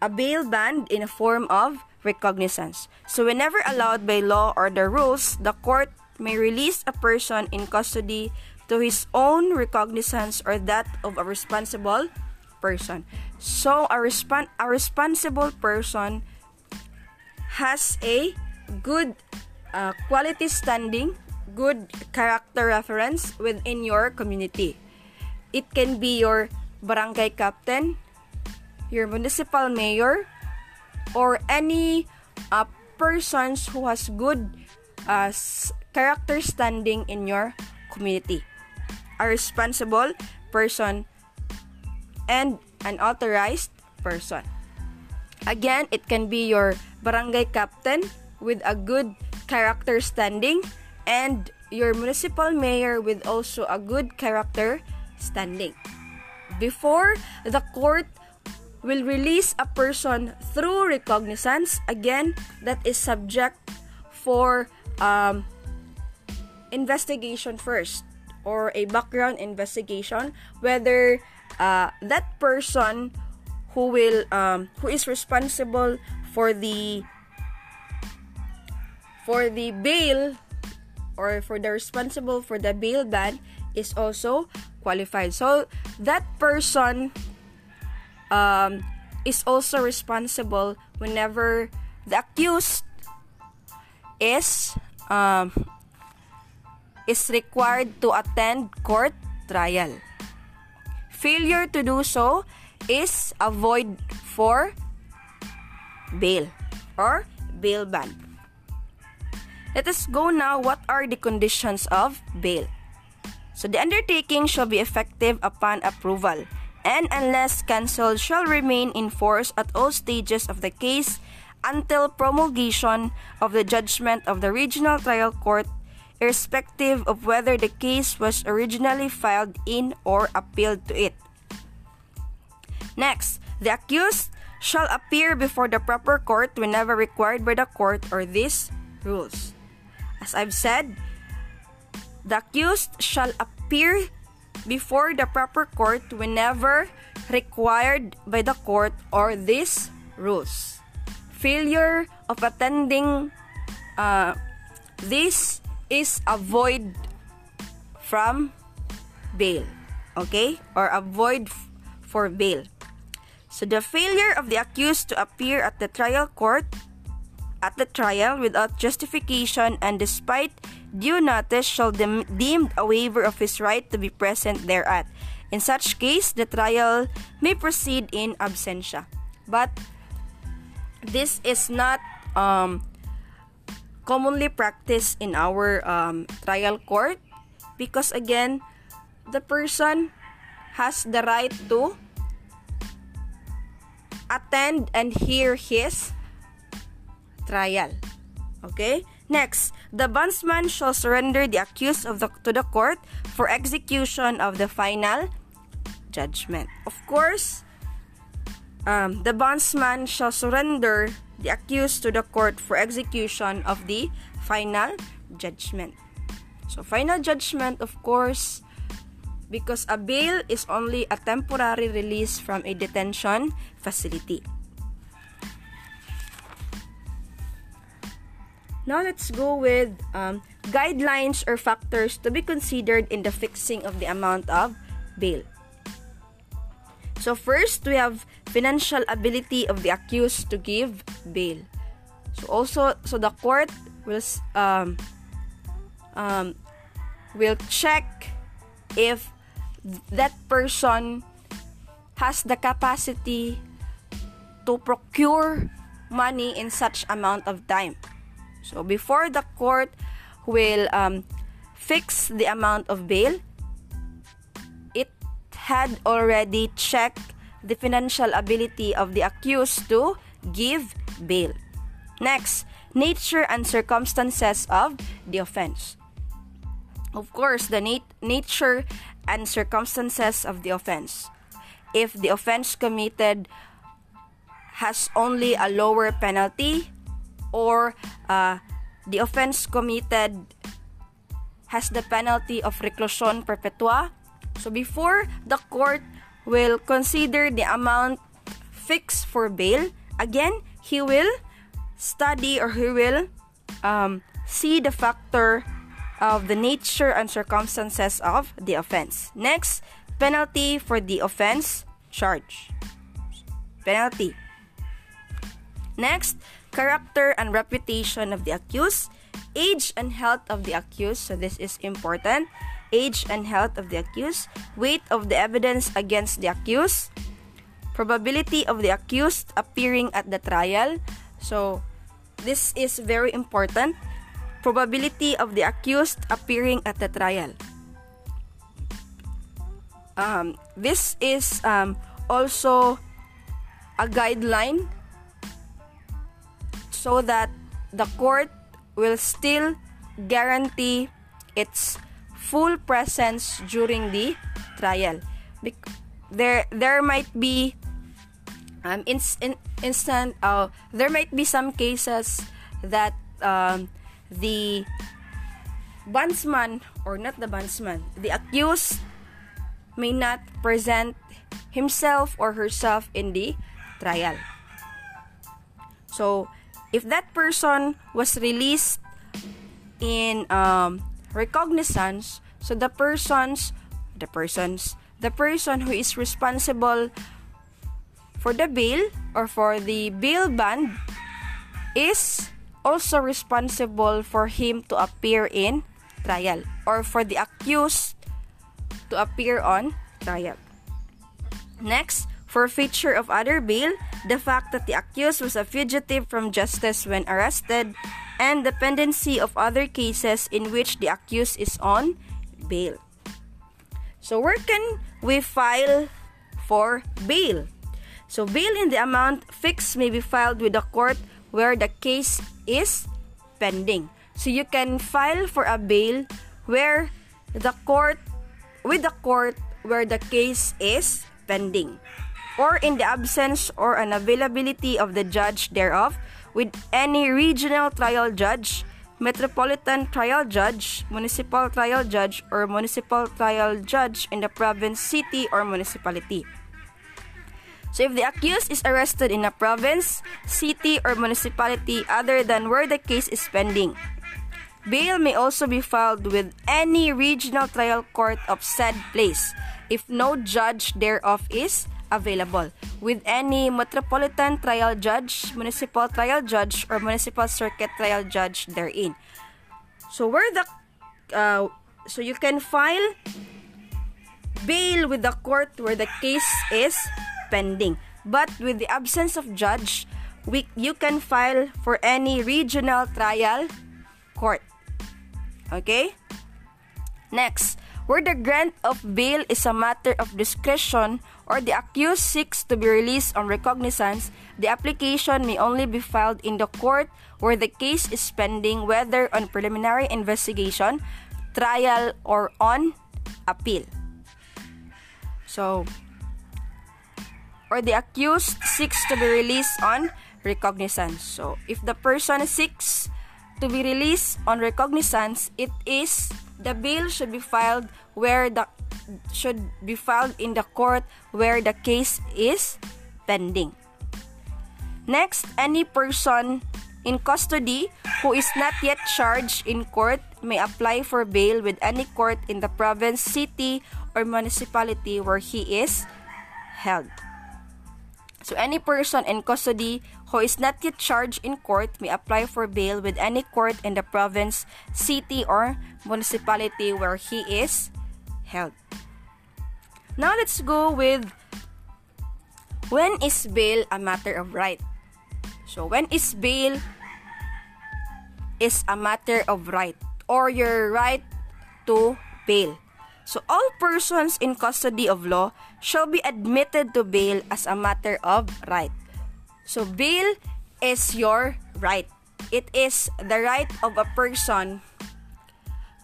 [0.00, 2.88] a bail bond in a form of recognizance.
[3.06, 7.66] So, whenever allowed by law or the rules, the court may release a person in
[7.66, 8.32] custody
[8.68, 12.08] to his own recognizance or that of a responsible
[12.60, 13.04] person.
[13.38, 16.22] So, a, respon- a responsible person
[17.58, 18.34] has a
[18.82, 19.16] good
[19.72, 21.16] uh, quality standing,
[21.54, 24.76] good character reference within your community.
[25.52, 26.48] It can be your
[26.82, 27.96] barangay captain,
[28.90, 30.26] your municipal mayor,
[31.14, 32.06] or any
[32.52, 32.64] uh,
[32.96, 34.50] persons who has good
[35.06, 35.32] uh,
[35.92, 37.54] character standing in your
[37.92, 38.44] community.
[39.20, 40.12] A responsible
[40.52, 41.06] person
[42.28, 43.70] and an authorized
[44.02, 44.44] person.
[45.46, 48.04] Again, it can be your barangay captain
[48.40, 49.14] with a good
[49.48, 50.62] character standing
[51.06, 54.80] and your municipal mayor with also a good character
[55.16, 55.74] standing.
[56.60, 58.06] Before the court
[58.82, 63.58] will release a person through recognizance, again, that is subject
[64.10, 64.68] for
[65.00, 65.44] um,
[66.72, 68.04] investigation first
[68.44, 71.20] or a background investigation whether
[71.58, 73.10] uh, that person
[73.72, 75.98] who will um, who is responsible
[76.32, 77.02] for the
[79.24, 80.36] for the bail
[81.16, 83.38] or for the responsible for the bail ban
[83.74, 84.48] is also
[84.80, 85.34] qualified.
[85.34, 85.66] So
[86.00, 87.12] that person
[88.30, 88.84] um,
[89.24, 91.70] is also responsible whenever
[92.06, 92.84] the accused
[94.20, 94.74] is
[95.10, 95.52] um,
[97.06, 99.14] is required to attend court
[99.48, 99.92] trial.
[101.10, 102.44] Failure to do so
[102.88, 103.96] is a void
[104.36, 104.72] for
[106.20, 106.46] bail
[106.96, 107.26] or
[107.60, 108.14] bail ban.
[109.74, 112.66] Let us go now what are the conditions of bail.
[113.54, 116.46] So the undertaking shall be effective upon approval
[116.88, 121.20] and unless cancelled shall remain in force at all stages of the case
[121.60, 123.12] until promulgation
[123.44, 125.68] of the judgment of the regional trial court
[126.18, 131.14] irrespective of whether the case was originally filed in or appealed to it.
[132.96, 138.24] Next, the accused shall appear before the proper court whenever required by the court or
[138.24, 138.72] these
[139.04, 139.52] rules.
[140.20, 140.96] As I've said,
[142.24, 144.08] the accused shall appear
[144.68, 146.86] before the proper court whenever
[147.32, 149.90] required by the court or these
[150.20, 150.78] rules.
[151.32, 153.32] Failure of attending
[153.96, 154.36] uh,
[155.08, 156.94] this is avoid
[157.98, 158.52] from
[159.36, 159.64] bail.
[160.16, 160.60] Okay?
[160.76, 161.48] Or avoid
[162.00, 162.64] for bail.
[163.48, 166.68] So the failure of the accused to appear at the trial court
[167.62, 170.52] at the trial without justification and despite
[170.96, 175.06] due notice shall be deemed a waiver of his right to be present thereat.
[175.50, 177.08] In such case, the trial
[177.40, 179.06] may proceed in absentia.
[179.48, 179.72] But
[181.00, 182.00] this is not
[182.36, 182.84] um,
[184.04, 187.18] commonly practiced in our um, trial court
[187.76, 188.60] because again,
[189.32, 190.12] the person
[190.76, 191.96] has the right to
[194.28, 196.12] attend and hear his
[197.48, 197.90] trial.
[198.64, 199.04] Okay?
[199.28, 202.98] Next, the bondsman shall surrender the accused of the, to the court
[203.36, 205.28] for execution of the final
[206.10, 206.68] judgment.
[206.86, 207.62] Of course,
[208.88, 214.08] um, the bondsman shall surrender the accused to the court for execution of the
[214.40, 214.96] final
[215.36, 215.92] judgment.
[216.68, 218.62] So, final judgment, of course,
[219.50, 224.42] because a bail is only a temporary release from a detention facility.
[228.88, 230.40] Now let's go with um,
[230.72, 234.72] guidelines or factors to be considered in the fixing of the amount of
[235.20, 235.44] bail.
[237.20, 241.04] So first, we have financial ability of the accused to give
[241.36, 241.60] bail.
[242.40, 243.68] So also, so the court
[244.08, 244.24] will
[244.56, 244.96] um,
[246.16, 246.56] um,
[247.36, 248.32] will check
[248.96, 249.28] if
[250.16, 251.20] that person
[252.16, 253.60] has the capacity
[254.64, 255.68] to procure
[256.08, 257.92] money in such amount of time.
[258.68, 259.88] So before the court
[260.44, 261.24] will um,
[261.72, 263.40] fix the amount of bail,
[264.92, 265.08] it
[265.56, 267.32] had already checked
[267.64, 270.20] the financial ability of the accused to
[270.52, 270.94] give
[271.24, 271.56] bail.
[272.20, 275.96] Next, nature and circumstances of the offense.
[277.14, 278.84] Of course, the nat- nature
[279.26, 281.32] and circumstances of the offense.
[281.94, 283.48] If the offense committed
[284.84, 286.92] has only a lower penalty
[287.52, 287.94] or
[288.28, 288.58] uh,
[289.06, 290.36] the offense committed
[291.68, 294.10] has the penalty of reclusion perpetua.
[294.58, 296.02] So before the court
[296.44, 298.20] will consider the amount
[298.72, 301.28] fixed for bail, again, he will
[301.96, 303.28] study or he will
[303.82, 305.64] um, see the factor
[306.20, 309.30] of the nature and circumstances of the offense.
[309.34, 309.82] Next,
[310.18, 312.70] penalty for the offense charge.
[313.84, 314.34] Penalty.
[315.96, 316.36] Next,
[316.72, 319.10] character and reputation of the accused,
[319.56, 321.20] age and health of the accused.
[321.22, 322.48] So this is important.
[322.92, 327.12] Age and health of the accused, weight of the evidence against the accused,
[327.92, 330.96] probability of the accused appearing at the trial.
[331.36, 331.82] So
[332.44, 333.96] this is very important.
[334.62, 337.52] Probability of the accused appearing at the trial.
[340.16, 341.94] Um, this is um,
[342.28, 342.98] also
[343.98, 344.88] a guideline
[346.98, 347.46] so that
[347.94, 348.50] the court
[348.98, 349.78] will still
[350.26, 351.06] guarantee
[351.54, 351.94] its
[352.34, 354.34] full presence during the
[354.82, 355.22] trial.
[356.30, 357.78] There, there might be
[358.82, 362.42] um, in, in, instant, uh, there might be some cases
[362.82, 363.88] that um,
[364.30, 364.84] the
[366.06, 368.98] bondsman or not the bondsman, the accused
[369.96, 371.16] may not present
[371.70, 373.54] himself or herself in the
[374.00, 374.36] trial.
[376.06, 376.48] So,
[376.92, 379.00] if that person was released
[380.00, 383.72] in um, recognizance, so the persons,
[384.16, 387.10] the persons, the person who is responsible
[388.38, 390.94] for the bail or for the bail bond
[391.94, 392.48] is
[392.84, 395.82] also responsible for him to appear in
[396.24, 398.14] trial or for the accused
[399.10, 400.56] to appear on trial.
[401.80, 403.92] Next, forfeiture of other bail,
[404.26, 407.94] the fact that the accused was a fugitive from justice when arrested,
[408.40, 412.16] and the dependency of other cases in which the accused is on
[412.66, 412.96] bail.
[414.20, 416.08] So, where can we file
[416.66, 417.68] for bail?
[418.26, 421.16] So, bail in the amount fixed may be filed with the court
[421.52, 423.06] where the case is
[423.60, 424.08] pending.
[424.36, 426.24] So, you can file for a bail
[426.66, 427.10] where
[427.52, 428.20] the court,
[428.84, 431.98] with the court where the case is pending
[432.58, 436.18] or in the absence or unavailability of the judge thereof,
[436.52, 438.84] with any regional trial judge,
[439.22, 445.64] metropolitan trial judge, municipal trial judge, or municipal trial judge in the province, city, or
[445.64, 446.44] municipality.
[447.92, 452.86] So, if the accused is arrested in a province, city, or municipality other than where
[452.86, 453.96] the case is pending,
[454.90, 459.54] bail may also be filed with any regional trial court of said place
[459.90, 466.98] if no judge thereof is available with any metropolitan trial judge, municipal trial judge, or
[466.98, 469.14] municipal circuit trial judge therein.
[470.10, 470.64] So where the
[471.36, 471.68] uh,
[472.06, 473.14] so you can file
[474.66, 476.96] bail with the court where the case is
[477.50, 477.96] pending.
[478.24, 480.06] But with the absence of judge,
[480.46, 483.68] we, you can file for any regional trial
[484.36, 484.62] court.
[485.72, 486.14] Okay?
[487.30, 492.62] Next, where the grant of bail is a matter of discretion or the accused seeks
[492.68, 494.30] to be released on recognizance,
[494.60, 497.08] the application may only be filed in the court
[497.40, 501.00] where the case is pending, whether on preliminary investigation,
[501.56, 502.92] trial, or on
[503.48, 503.82] appeal.
[505.46, 505.88] So,
[507.70, 510.12] or the accused seeks to be released on
[510.44, 511.22] recognizance.
[511.22, 513.08] So, if the person seeks
[513.60, 516.28] to be released on recognizance, it is
[516.60, 518.66] the bill should be filed where the
[519.32, 522.78] should be filed in the court where the case is
[523.26, 523.72] pending.
[525.08, 526.60] Next, any person
[527.04, 527.88] in custody
[528.20, 532.60] who is not yet charged in court may apply for bail with any court in
[532.60, 533.82] the province, city,
[534.14, 536.04] or municipality where he is
[536.84, 537.08] held.
[538.42, 542.66] So, any person in custody who is not yet charged in court may apply for
[542.66, 547.90] bail with any court in the province, city, or municipality where he is
[548.48, 548.72] held.
[550.16, 551.28] Now let's go with
[552.88, 554.80] when is bail a matter of right?
[555.68, 556.80] So when is bail
[558.58, 559.96] is a matter of right
[560.26, 561.22] or your right
[561.86, 562.16] to
[562.48, 562.76] bail.
[563.28, 568.18] So all persons in custody of law shall be admitted to bail as a matter
[568.24, 568.90] of right.
[569.68, 570.32] So bail
[570.80, 572.08] is your right.
[572.50, 574.80] It is the right of a person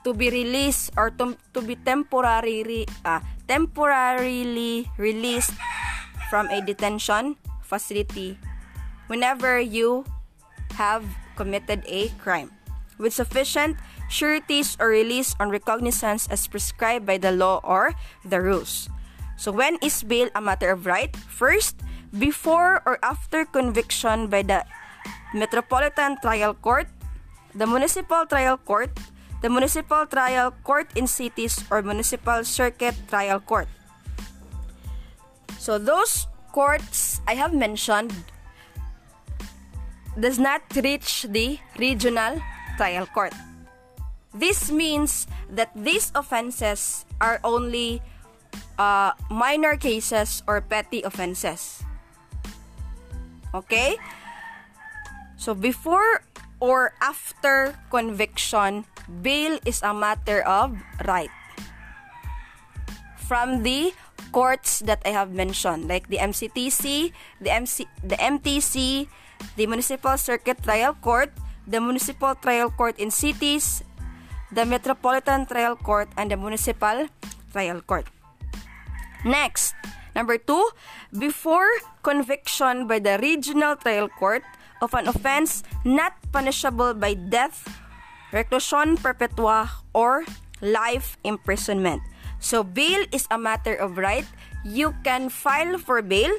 [0.04, 5.52] to be released or to, to be temporarily uh, temporarily released
[6.30, 8.38] from a detention facility
[9.08, 10.04] whenever you
[10.76, 11.04] have
[11.36, 12.52] committed a crime
[12.98, 13.76] with sufficient
[14.08, 17.94] sureties or release on recognizance as prescribed by the law or
[18.24, 18.88] the rules.
[19.36, 21.10] So when is bail a matter of right?
[21.16, 21.82] First,
[22.14, 24.62] before or after conviction by the
[25.34, 26.86] Metropolitan Trial Court,
[27.54, 28.94] the Municipal Trial Court,
[29.44, 33.68] the Municipal Trial Court in cities or Municipal Circuit Trial Court.
[35.60, 38.16] So those courts I have mentioned
[40.16, 42.40] does not reach the regional
[42.80, 43.36] trial court.
[44.32, 48.00] This means that these offenses are only
[48.80, 51.84] uh, minor cases or petty offenses.
[53.52, 54.00] Okay?
[55.36, 56.24] So before
[56.60, 61.30] or after conviction, bail is a matter of right.
[63.16, 63.92] From the
[64.32, 69.08] courts that I have mentioned, like the MCTC, the MC, the MTC,
[69.56, 71.32] the Municipal Circuit Trial Court,
[71.66, 73.82] the Municipal Trial Court in cities,
[74.52, 77.08] the Metropolitan Trial Court, and the Municipal
[77.52, 78.06] Trial Court.
[79.24, 79.74] Next,
[80.14, 80.68] number two,
[81.16, 81.68] before
[82.02, 84.44] conviction by the Regional Trial Court
[84.82, 87.64] of an offense not punishable by death,
[88.34, 90.26] reclusion perpetua, or
[90.58, 92.02] life imprisonment.
[92.42, 94.26] So, bail is a matter of right.
[94.66, 96.34] You can file for bail.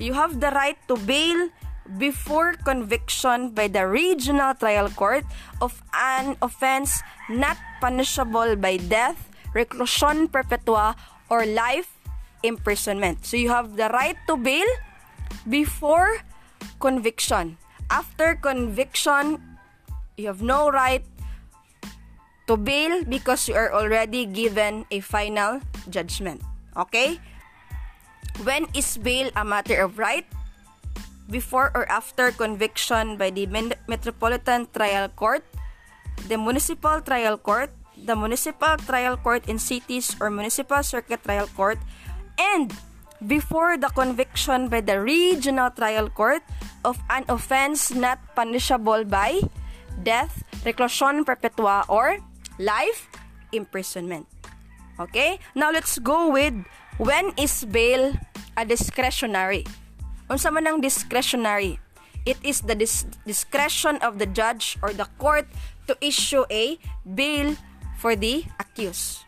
[0.00, 1.52] You have the right to bail
[2.00, 5.28] before conviction by the regional trial court
[5.60, 10.96] of an offense not punishable by death, reclusion perpetua,
[11.28, 11.92] or life
[12.42, 13.26] imprisonment.
[13.26, 14.66] So you have the right to bail
[15.48, 16.24] before
[16.80, 17.58] conviction.
[17.90, 19.49] After conviction,
[20.20, 21.02] you have no right
[22.46, 26.44] to bail because you are already given a final judgment.
[26.76, 27.16] Okay?
[28.44, 30.28] When is bail a matter of right?
[31.30, 33.46] before or after conviction by the
[33.86, 35.46] Metropolitan Trial Court,
[36.26, 41.78] the Municipal Trial Court, the Municipal Trial Court in cities or Municipal Circuit Trial Court,
[42.36, 42.74] and
[43.24, 46.42] before the conviction by the Regional Trial Court
[46.84, 49.40] of an offense not punishable by
[50.02, 52.18] death, reclusion perpetua, or
[52.58, 53.08] life
[53.52, 54.26] imprisonment.
[54.98, 55.38] Okay?
[55.54, 56.54] Now let's go with
[56.98, 58.12] when is bail
[58.56, 59.64] a discretionary?
[60.30, 61.82] unsa man ang discretionary
[62.22, 65.50] it is the dis- discretion of the judge or the court
[65.90, 67.58] to issue a bail
[67.98, 69.26] for the accused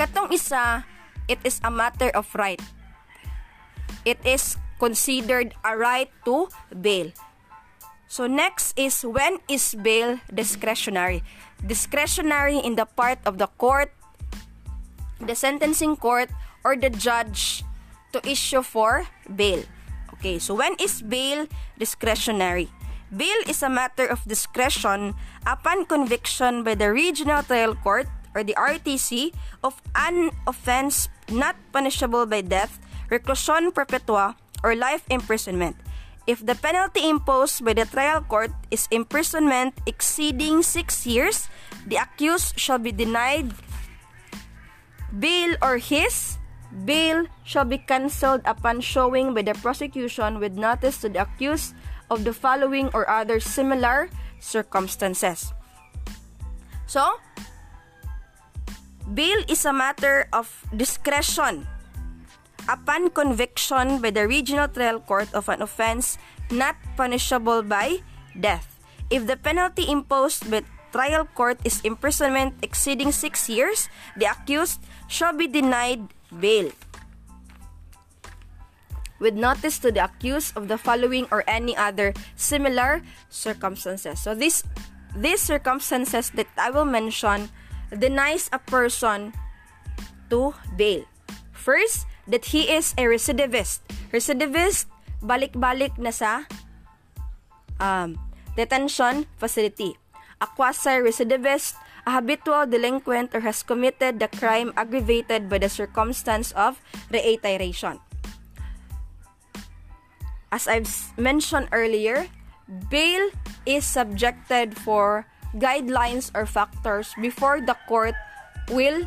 [0.00, 0.88] katong isa
[1.28, 2.64] it is a matter of right
[4.08, 6.48] it is considered a right to
[6.80, 7.12] bail
[8.08, 11.22] so next is when is bail discretionary
[11.66, 13.92] discretionary in the part of the court
[15.20, 16.30] the sentencing court
[16.64, 17.64] or the judge
[18.12, 19.62] to issue for bail.
[20.18, 21.46] Okay, so when is bail
[21.78, 22.70] discretionary?
[23.08, 25.14] Bail is a matter of discretion
[25.46, 29.32] upon conviction by the Regional Trial Court or the RTC
[29.64, 32.78] of an offense not punishable by death,
[33.08, 35.76] reclusion perpetua, or life imprisonment.
[36.28, 41.48] If the penalty imposed by the trial court is imprisonment exceeding 6 years,
[41.88, 43.56] the accused shall be denied
[45.08, 46.36] bail or his
[46.68, 51.72] Bail shall be cancelled upon showing by the prosecution with notice to the accused
[52.10, 55.52] of the following or other similar circumstances.
[56.84, 57.20] So,
[59.16, 61.64] bail is a matter of discretion
[62.68, 66.18] upon conviction by the regional trial court of an offense
[66.50, 68.00] not punishable by
[68.38, 68.78] death.
[69.10, 70.62] If the penalty imposed by
[70.92, 76.70] trial court is imprisonment exceeding 6 years, the accused shall be denied bail
[79.18, 84.20] with notice to the accused of the following or any other similar circumstances.
[84.20, 84.62] So this
[85.16, 87.50] these circumstances that I will mention
[87.90, 89.34] denies a person
[90.30, 91.02] to bail.
[91.50, 93.80] First, that he is a recidivist.
[94.12, 94.86] Recidivist,
[95.24, 96.44] balik-balik na sa
[97.80, 98.14] um,
[98.54, 99.96] detention facility.
[100.38, 101.74] A quasi-recidivist,
[102.06, 106.78] a habitual delinquent or has committed the crime aggravated by the circumstance of
[107.10, 107.98] reiteration.
[110.52, 112.28] As I've mentioned earlier,
[112.88, 113.28] bail
[113.66, 115.26] is subjected for
[115.56, 118.14] guidelines or factors before the court
[118.70, 119.04] will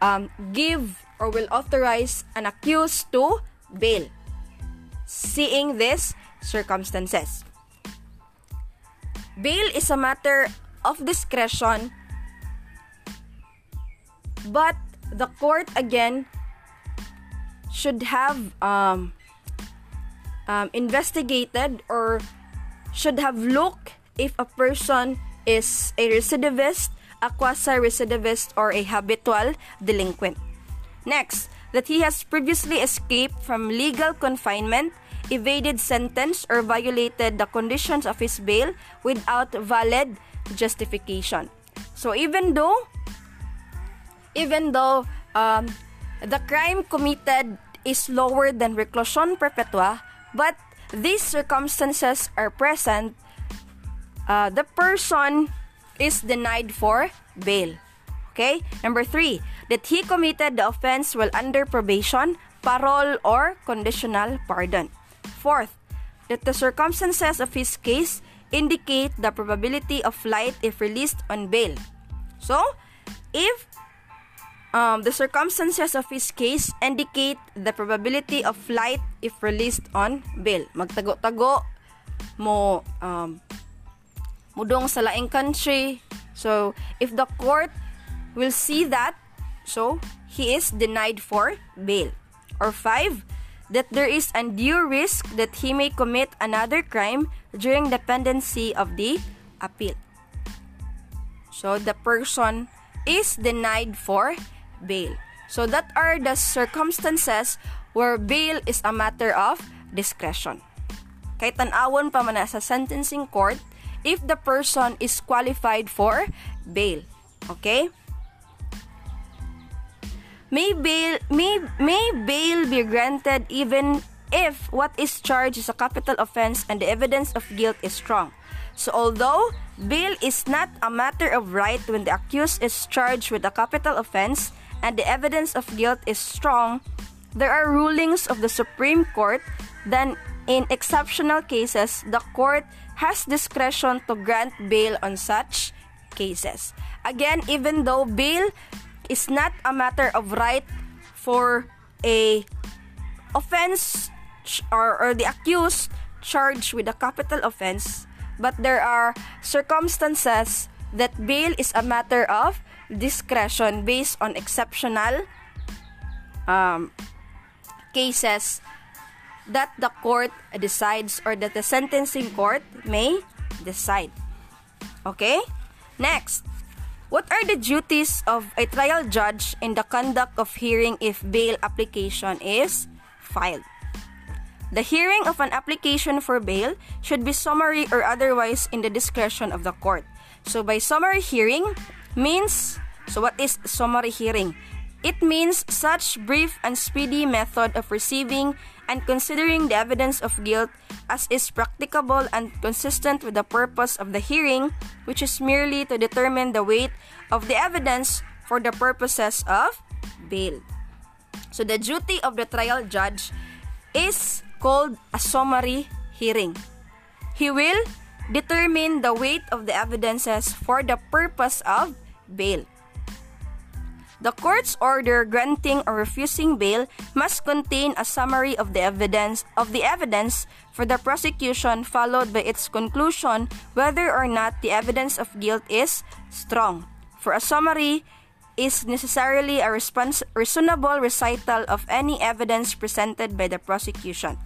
[0.00, 3.38] um, give or will authorize an accused to
[3.78, 4.10] bail,
[5.06, 7.46] seeing these circumstances.
[9.38, 10.50] Bail is a matter
[10.84, 11.94] of discretion,
[14.50, 14.74] but
[15.14, 16.26] the court again
[17.70, 19.14] should have um,
[20.50, 22.18] um, investigated or
[22.92, 26.90] should have looked if a person is a recidivist,
[27.22, 30.36] a quasi-recidivist, or a habitual delinquent.
[31.04, 34.92] Next, that he has previously escaped from legal confinement,
[35.30, 40.16] evaded sentence, or violated the conditions of his bail without valid
[40.54, 41.50] justification.
[41.94, 42.86] So even though,
[44.34, 45.66] even though um,
[46.20, 50.02] the crime committed is lower than reclusion perpetua,
[50.34, 50.56] but
[50.92, 53.16] these circumstances are present,
[54.28, 55.48] uh, the person
[55.98, 57.74] is denied for bail.
[58.32, 58.64] Okay?
[58.82, 64.88] Number three, that he committed the offense while under probation, parole, or conditional pardon.
[65.38, 65.76] Fourth,
[66.28, 68.22] that the circumstances of his case
[68.52, 71.76] indicate the probability of flight if released on bail.
[72.40, 72.60] So,
[73.32, 73.68] if
[74.72, 80.64] um, the circumstances of his case indicate the probability of flight if released on bail.
[80.74, 81.64] Magtago-tago
[82.36, 83.40] mo um,
[84.56, 86.00] mudong sa laing country.
[86.32, 87.70] So, if the court
[88.34, 89.14] will see that,
[89.64, 92.12] so he is denied for bail.
[92.60, 93.24] Or five,
[93.70, 98.96] that there is undue risk that he may commit another crime during the pendency of
[98.96, 99.18] the
[99.60, 99.96] appeal.
[101.50, 102.68] So, the person
[103.06, 104.36] is denied for
[104.84, 105.16] bail.
[105.48, 107.58] So, that are the circumstances
[107.92, 109.60] where bail is a matter of
[109.92, 110.64] discretion.
[111.38, 113.60] Kay tanawon pa man sa sentencing court
[114.04, 116.24] if the person is qualified for
[116.64, 117.04] bail.
[117.50, 117.90] Okay?
[120.52, 126.14] May bail, may, may bail be granted even if what is charged is a capital
[126.18, 128.36] offense and the evidence of guilt is strong.
[128.76, 129.48] So, although
[129.88, 133.96] bail is not a matter of right when the accused is charged with a capital
[133.96, 136.84] offense and the evidence of guilt is strong,
[137.34, 139.40] there are rulings of the Supreme Court
[139.86, 140.12] that
[140.48, 145.72] in exceptional cases, the court has discretion to grant bail on such
[146.14, 146.74] cases.
[147.06, 148.50] Again, even though bail
[149.08, 150.64] is not a matter of right
[151.14, 151.66] for
[152.04, 152.44] a
[153.34, 154.10] offense
[154.70, 155.90] or, or the accused
[156.20, 158.06] charged with a capital offense,
[158.38, 165.24] but there are circumstances that bail is a matter of discretion based on exceptional
[166.46, 166.90] um,
[167.94, 168.60] cases
[169.48, 170.30] that the court
[170.60, 173.20] decides or that the sentencing court may
[173.64, 174.10] decide.
[175.06, 175.40] Okay?
[175.98, 176.44] Next,
[177.12, 181.60] what are the duties of a trial judge in the conduct of hearing if bail
[181.60, 182.88] application is
[183.20, 183.60] filed?
[184.72, 186.72] The hearing of an application for bail
[187.04, 190.08] should be summary or otherwise in the discretion of the court.
[190.48, 191.76] So by summary hearing
[192.16, 192.80] means
[193.12, 194.56] so what is summary hearing?
[195.04, 198.56] It means such brief and speedy method of receiving
[198.92, 200.68] and considering the evidence of guilt
[201.08, 204.68] as is practicable and consistent with the purpose of the hearing,
[205.08, 206.92] which is merely to determine the weight
[207.32, 209.80] of the evidence for the purposes of
[210.28, 210.60] bail.
[211.56, 213.32] So the duty of the trial judge
[213.96, 216.52] is called a summary hearing.
[217.32, 217.80] He will
[218.28, 221.96] determine the weight of the evidences for the purpose of
[222.28, 222.68] bail.
[224.22, 229.74] The court's order granting or refusing bail must contain a summary of the evidence of
[229.74, 235.26] the evidence for the prosecution followed by its conclusion whether or not the evidence of
[235.42, 236.86] guilt is strong.
[237.18, 238.06] For a summary
[238.54, 244.38] is necessarily a reasonable recital of any evidence presented by the prosecution.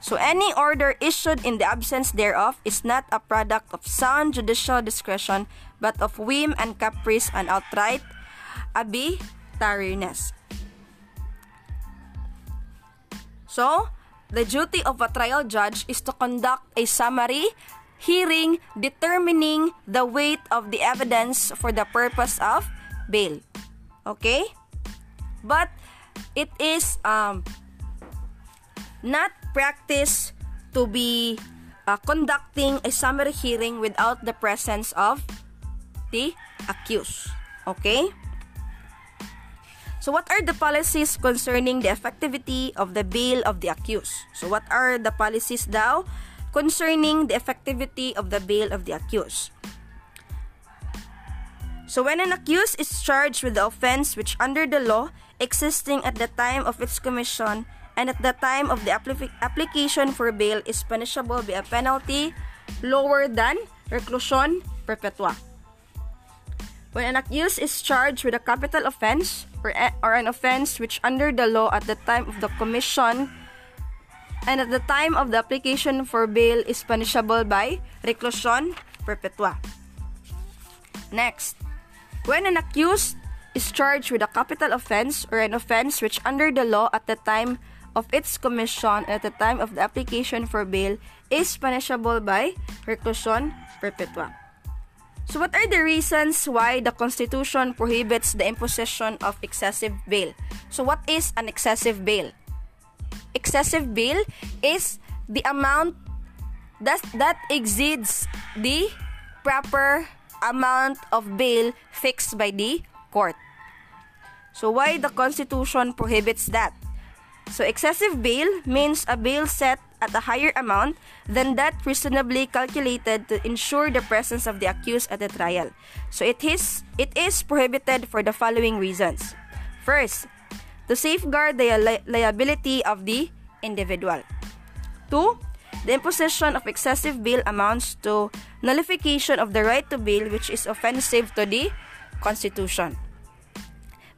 [0.00, 4.80] So any order issued in the absence thereof is not a product of sound judicial
[4.80, 5.44] discretion
[5.80, 8.00] but of whim and caprice and outright
[8.74, 10.34] arbitrariness.
[13.46, 13.88] So,
[14.34, 17.54] the duty of a trial judge is to conduct a summary
[18.02, 22.66] hearing determining the weight of the evidence for the purpose of
[23.08, 23.38] bail.
[24.06, 24.44] Okay?
[25.46, 25.70] But
[26.34, 27.44] it is um,
[29.02, 30.34] not practice
[30.74, 31.38] to be
[31.86, 35.22] uh, conducting a summary hearing without the presence of
[36.10, 36.34] the
[36.68, 37.30] accused.
[37.66, 38.10] Okay?
[40.04, 44.12] So what are the policies concerning the effectivity of the bail of the accused?
[44.36, 46.04] So what are the policies daw
[46.52, 49.48] concerning the effectivity of the bail of the accused?
[51.88, 55.08] So when an accused is charged with the offense which under the law
[55.40, 57.64] existing at the time of its commission
[57.96, 62.36] and at the time of the appli- application for bail is punishable by a penalty
[62.84, 63.56] lower than
[63.88, 65.32] reclusion perpetua.
[66.94, 71.02] When an accused is charged with a capital offense or, a- or an offense which
[71.02, 73.34] under the law at the time of the commission
[74.46, 79.58] and at the time of the application for bail is punishable by reclusion perpetua.
[81.10, 81.58] Next,
[82.30, 83.18] when an accused
[83.58, 87.18] is charged with a capital offense or an offense which under the law at the
[87.26, 87.58] time
[87.98, 90.94] of its commission at the time of the application for bail
[91.26, 92.54] is punishable by
[92.86, 93.50] reclusion
[93.82, 94.43] perpetua.
[95.26, 100.32] So what are the reasons why the Constitution prohibits the imposition of excessive bail?
[100.70, 102.30] So what is an excessive bail?
[103.34, 104.22] Excessive bail
[104.62, 104.98] is
[105.28, 105.96] the amount
[106.80, 108.90] that that exceeds the
[109.42, 110.06] proper
[110.44, 113.34] amount of bail fixed by the court.
[114.52, 116.76] So why the Constitution prohibits that?
[117.50, 123.24] So excessive bail means a bail set at a higher amount than that reasonably calculated
[123.32, 125.72] to ensure the presence of the accused at the trial.
[126.12, 129.32] So it is it is prohibited for the following reasons.
[129.80, 130.28] First,
[130.88, 133.32] to safeguard the li- liability of the
[133.64, 134.20] individual.
[135.08, 135.40] Two,
[135.88, 138.28] the imposition of excessive bail amounts to
[138.60, 141.72] nullification of the right to bail which is offensive to the
[142.20, 142.96] Constitution.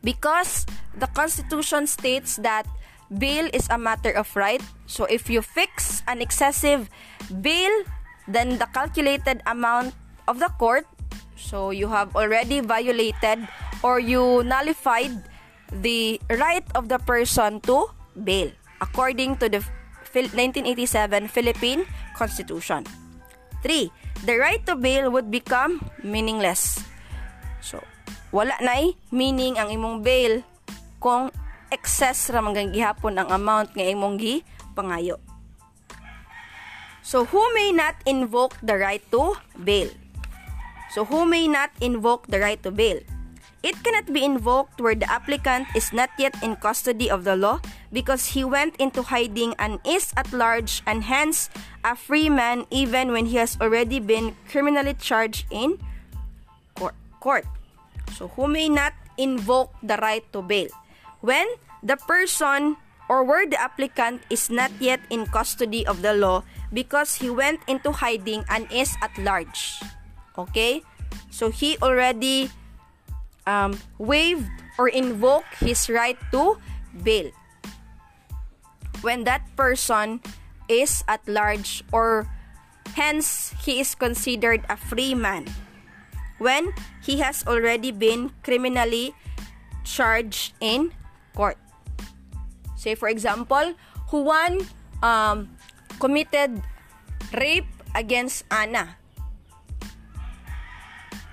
[0.03, 2.67] Because the Constitution states that
[3.11, 6.89] bail is a matter of right, so if you fix an excessive
[7.41, 7.71] bail,
[8.29, 9.95] then the calculated amount
[10.29, 10.87] of the court,
[11.37, 13.47] so you have already violated
[13.83, 15.13] or you nullified
[15.83, 17.87] the right of the person to
[18.25, 18.51] bail
[18.81, 19.61] according to the
[20.17, 21.85] 1987 Philippine
[22.17, 22.85] Constitution.
[23.61, 23.93] 3.
[24.25, 26.81] The right to bail would become meaningless.
[27.61, 27.85] So,
[28.33, 30.41] wala nay meaning ang imong bail
[31.03, 31.29] kung
[31.71, 34.45] excess ra man gihapon ang amount nga imong gi
[34.77, 35.19] pangayo.
[37.07, 39.95] So, who may not invoke the right to bail?
[40.91, 42.99] So, who may not invoke the right to bail?
[43.63, 47.59] It cannot be invoked where the applicant is not yet in custody of the law
[47.91, 51.51] because he went into hiding and is at large and hence
[51.83, 55.79] a free man even when he has already been criminally charged in
[57.19, 57.47] court.
[58.15, 60.71] So, who may not invoke the right to bail?
[61.21, 61.47] When
[61.83, 62.77] the person
[63.09, 66.43] or where the applicant is not yet in custody of the law
[66.73, 69.81] because he went into hiding and is at large.
[70.37, 70.83] Okay?
[71.31, 72.51] So, he already
[73.47, 74.49] um, waived
[74.79, 76.59] or invoked his right to
[77.03, 77.31] bail
[79.01, 80.21] when that person
[80.69, 82.27] is at large or
[82.95, 85.47] hence he is considered a free man
[86.39, 89.15] when he has already been criminally
[89.85, 90.93] charged in
[91.37, 91.61] court
[92.81, 93.77] say for example
[94.09, 94.65] Juan
[95.05, 95.53] um,
[96.01, 96.65] committed
[97.37, 98.97] rape against Anna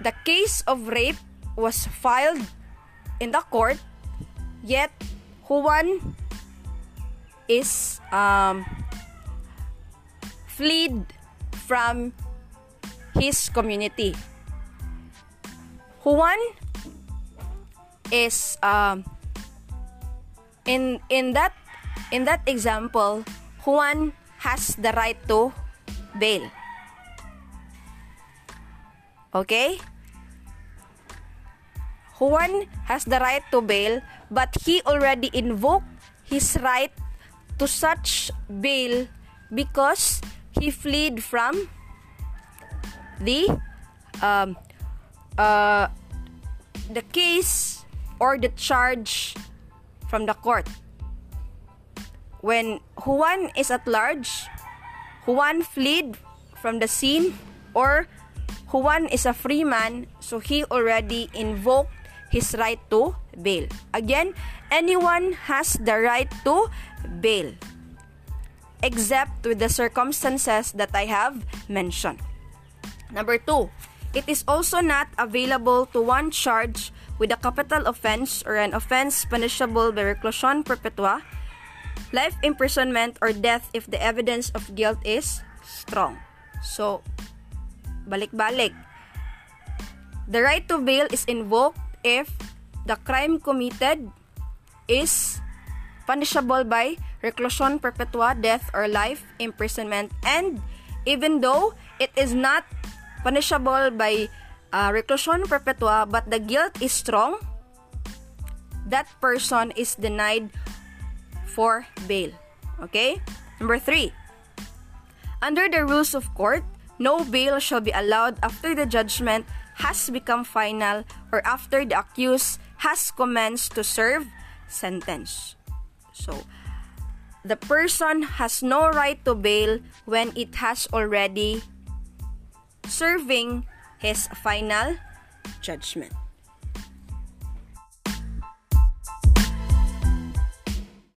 [0.04, 1.16] the case of rape
[1.56, 2.44] was filed
[3.24, 3.80] in the court,
[4.60, 4.92] yet
[5.48, 6.04] Juan
[7.48, 8.68] is um,
[10.48, 11.08] fled
[11.64, 12.12] from
[13.16, 14.12] his community.
[16.04, 16.40] Juan
[18.12, 19.08] is um,
[20.66, 21.54] in in that
[22.12, 23.24] in that example,
[23.66, 25.52] Juan has the right to
[26.20, 26.50] bail.
[29.34, 29.80] Okay?
[32.20, 34.00] Juan has the right to bail,
[34.30, 35.88] but he already invoked
[36.24, 36.94] his right
[37.58, 39.08] to such bail
[39.54, 40.22] because
[40.60, 41.68] he fled from
[43.20, 43.50] the
[44.22, 44.56] um,
[45.38, 45.88] uh,
[46.94, 47.86] the case
[48.20, 49.36] or the charge
[50.14, 50.70] from the court.
[52.46, 54.46] When Juan is at large,
[55.26, 56.22] Juan fled
[56.62, 57.34] from the scene
[57.74, 58.06] or
[58.70, 61.90] Juan is a free man, so he already invoked
[62.30, 63.66] his right to bail.
[63.98, 64.38] Again,
[64.70, 66.70] anyone has the right to
[67.18, 67.50] bail
[68.86, 72.22] except with the circumstances that I have mentioned.
[73.10, 73.72] Number two,
[74.14, 79.26] it is also not available to one charge with a capital offense or an offense
[79.26, 81.22] punishable by reclusion perpetua,
[82.12, 86.18] life imprisonment, or death if the evidence of guilt is strong.
[86.64, 87.02] So,
[88.10, 88.74] balik-balik.
[90.28, 92.32] The right to bail is invoked if
[92.86, 94.12] the crime committed
[94.88, 95.40] is
[96.08, 100.60] punishable by reclusion perpetua, death, or life imprisonment, and
[101.06, 102.64] even though it is not
[103.24, 104.28] punishable by
[104.74, 107.38] uh, reclusion perpetua but the guilt is strong,
[108.90, 110.50] that person is denied
[111.46, 112.34] for bail.
[112.82, 113.22] Okay?
[113.62, 114.12] Number three,
[115.42, 116.66] under the rules of court,
[117.00, 119.46] no bail shall be allowed after the judgment
[119.76, 124.28] has become final or after the accused has commenced to serve
[124.68, 125.56] sentence.
[126.12, 126.46] So,
[127.46, 131.64] the person has no right to bail when it has already
[132.88, 133.66] serving
[134.04, 134.98] his final
[135.62, 136.12] judgment.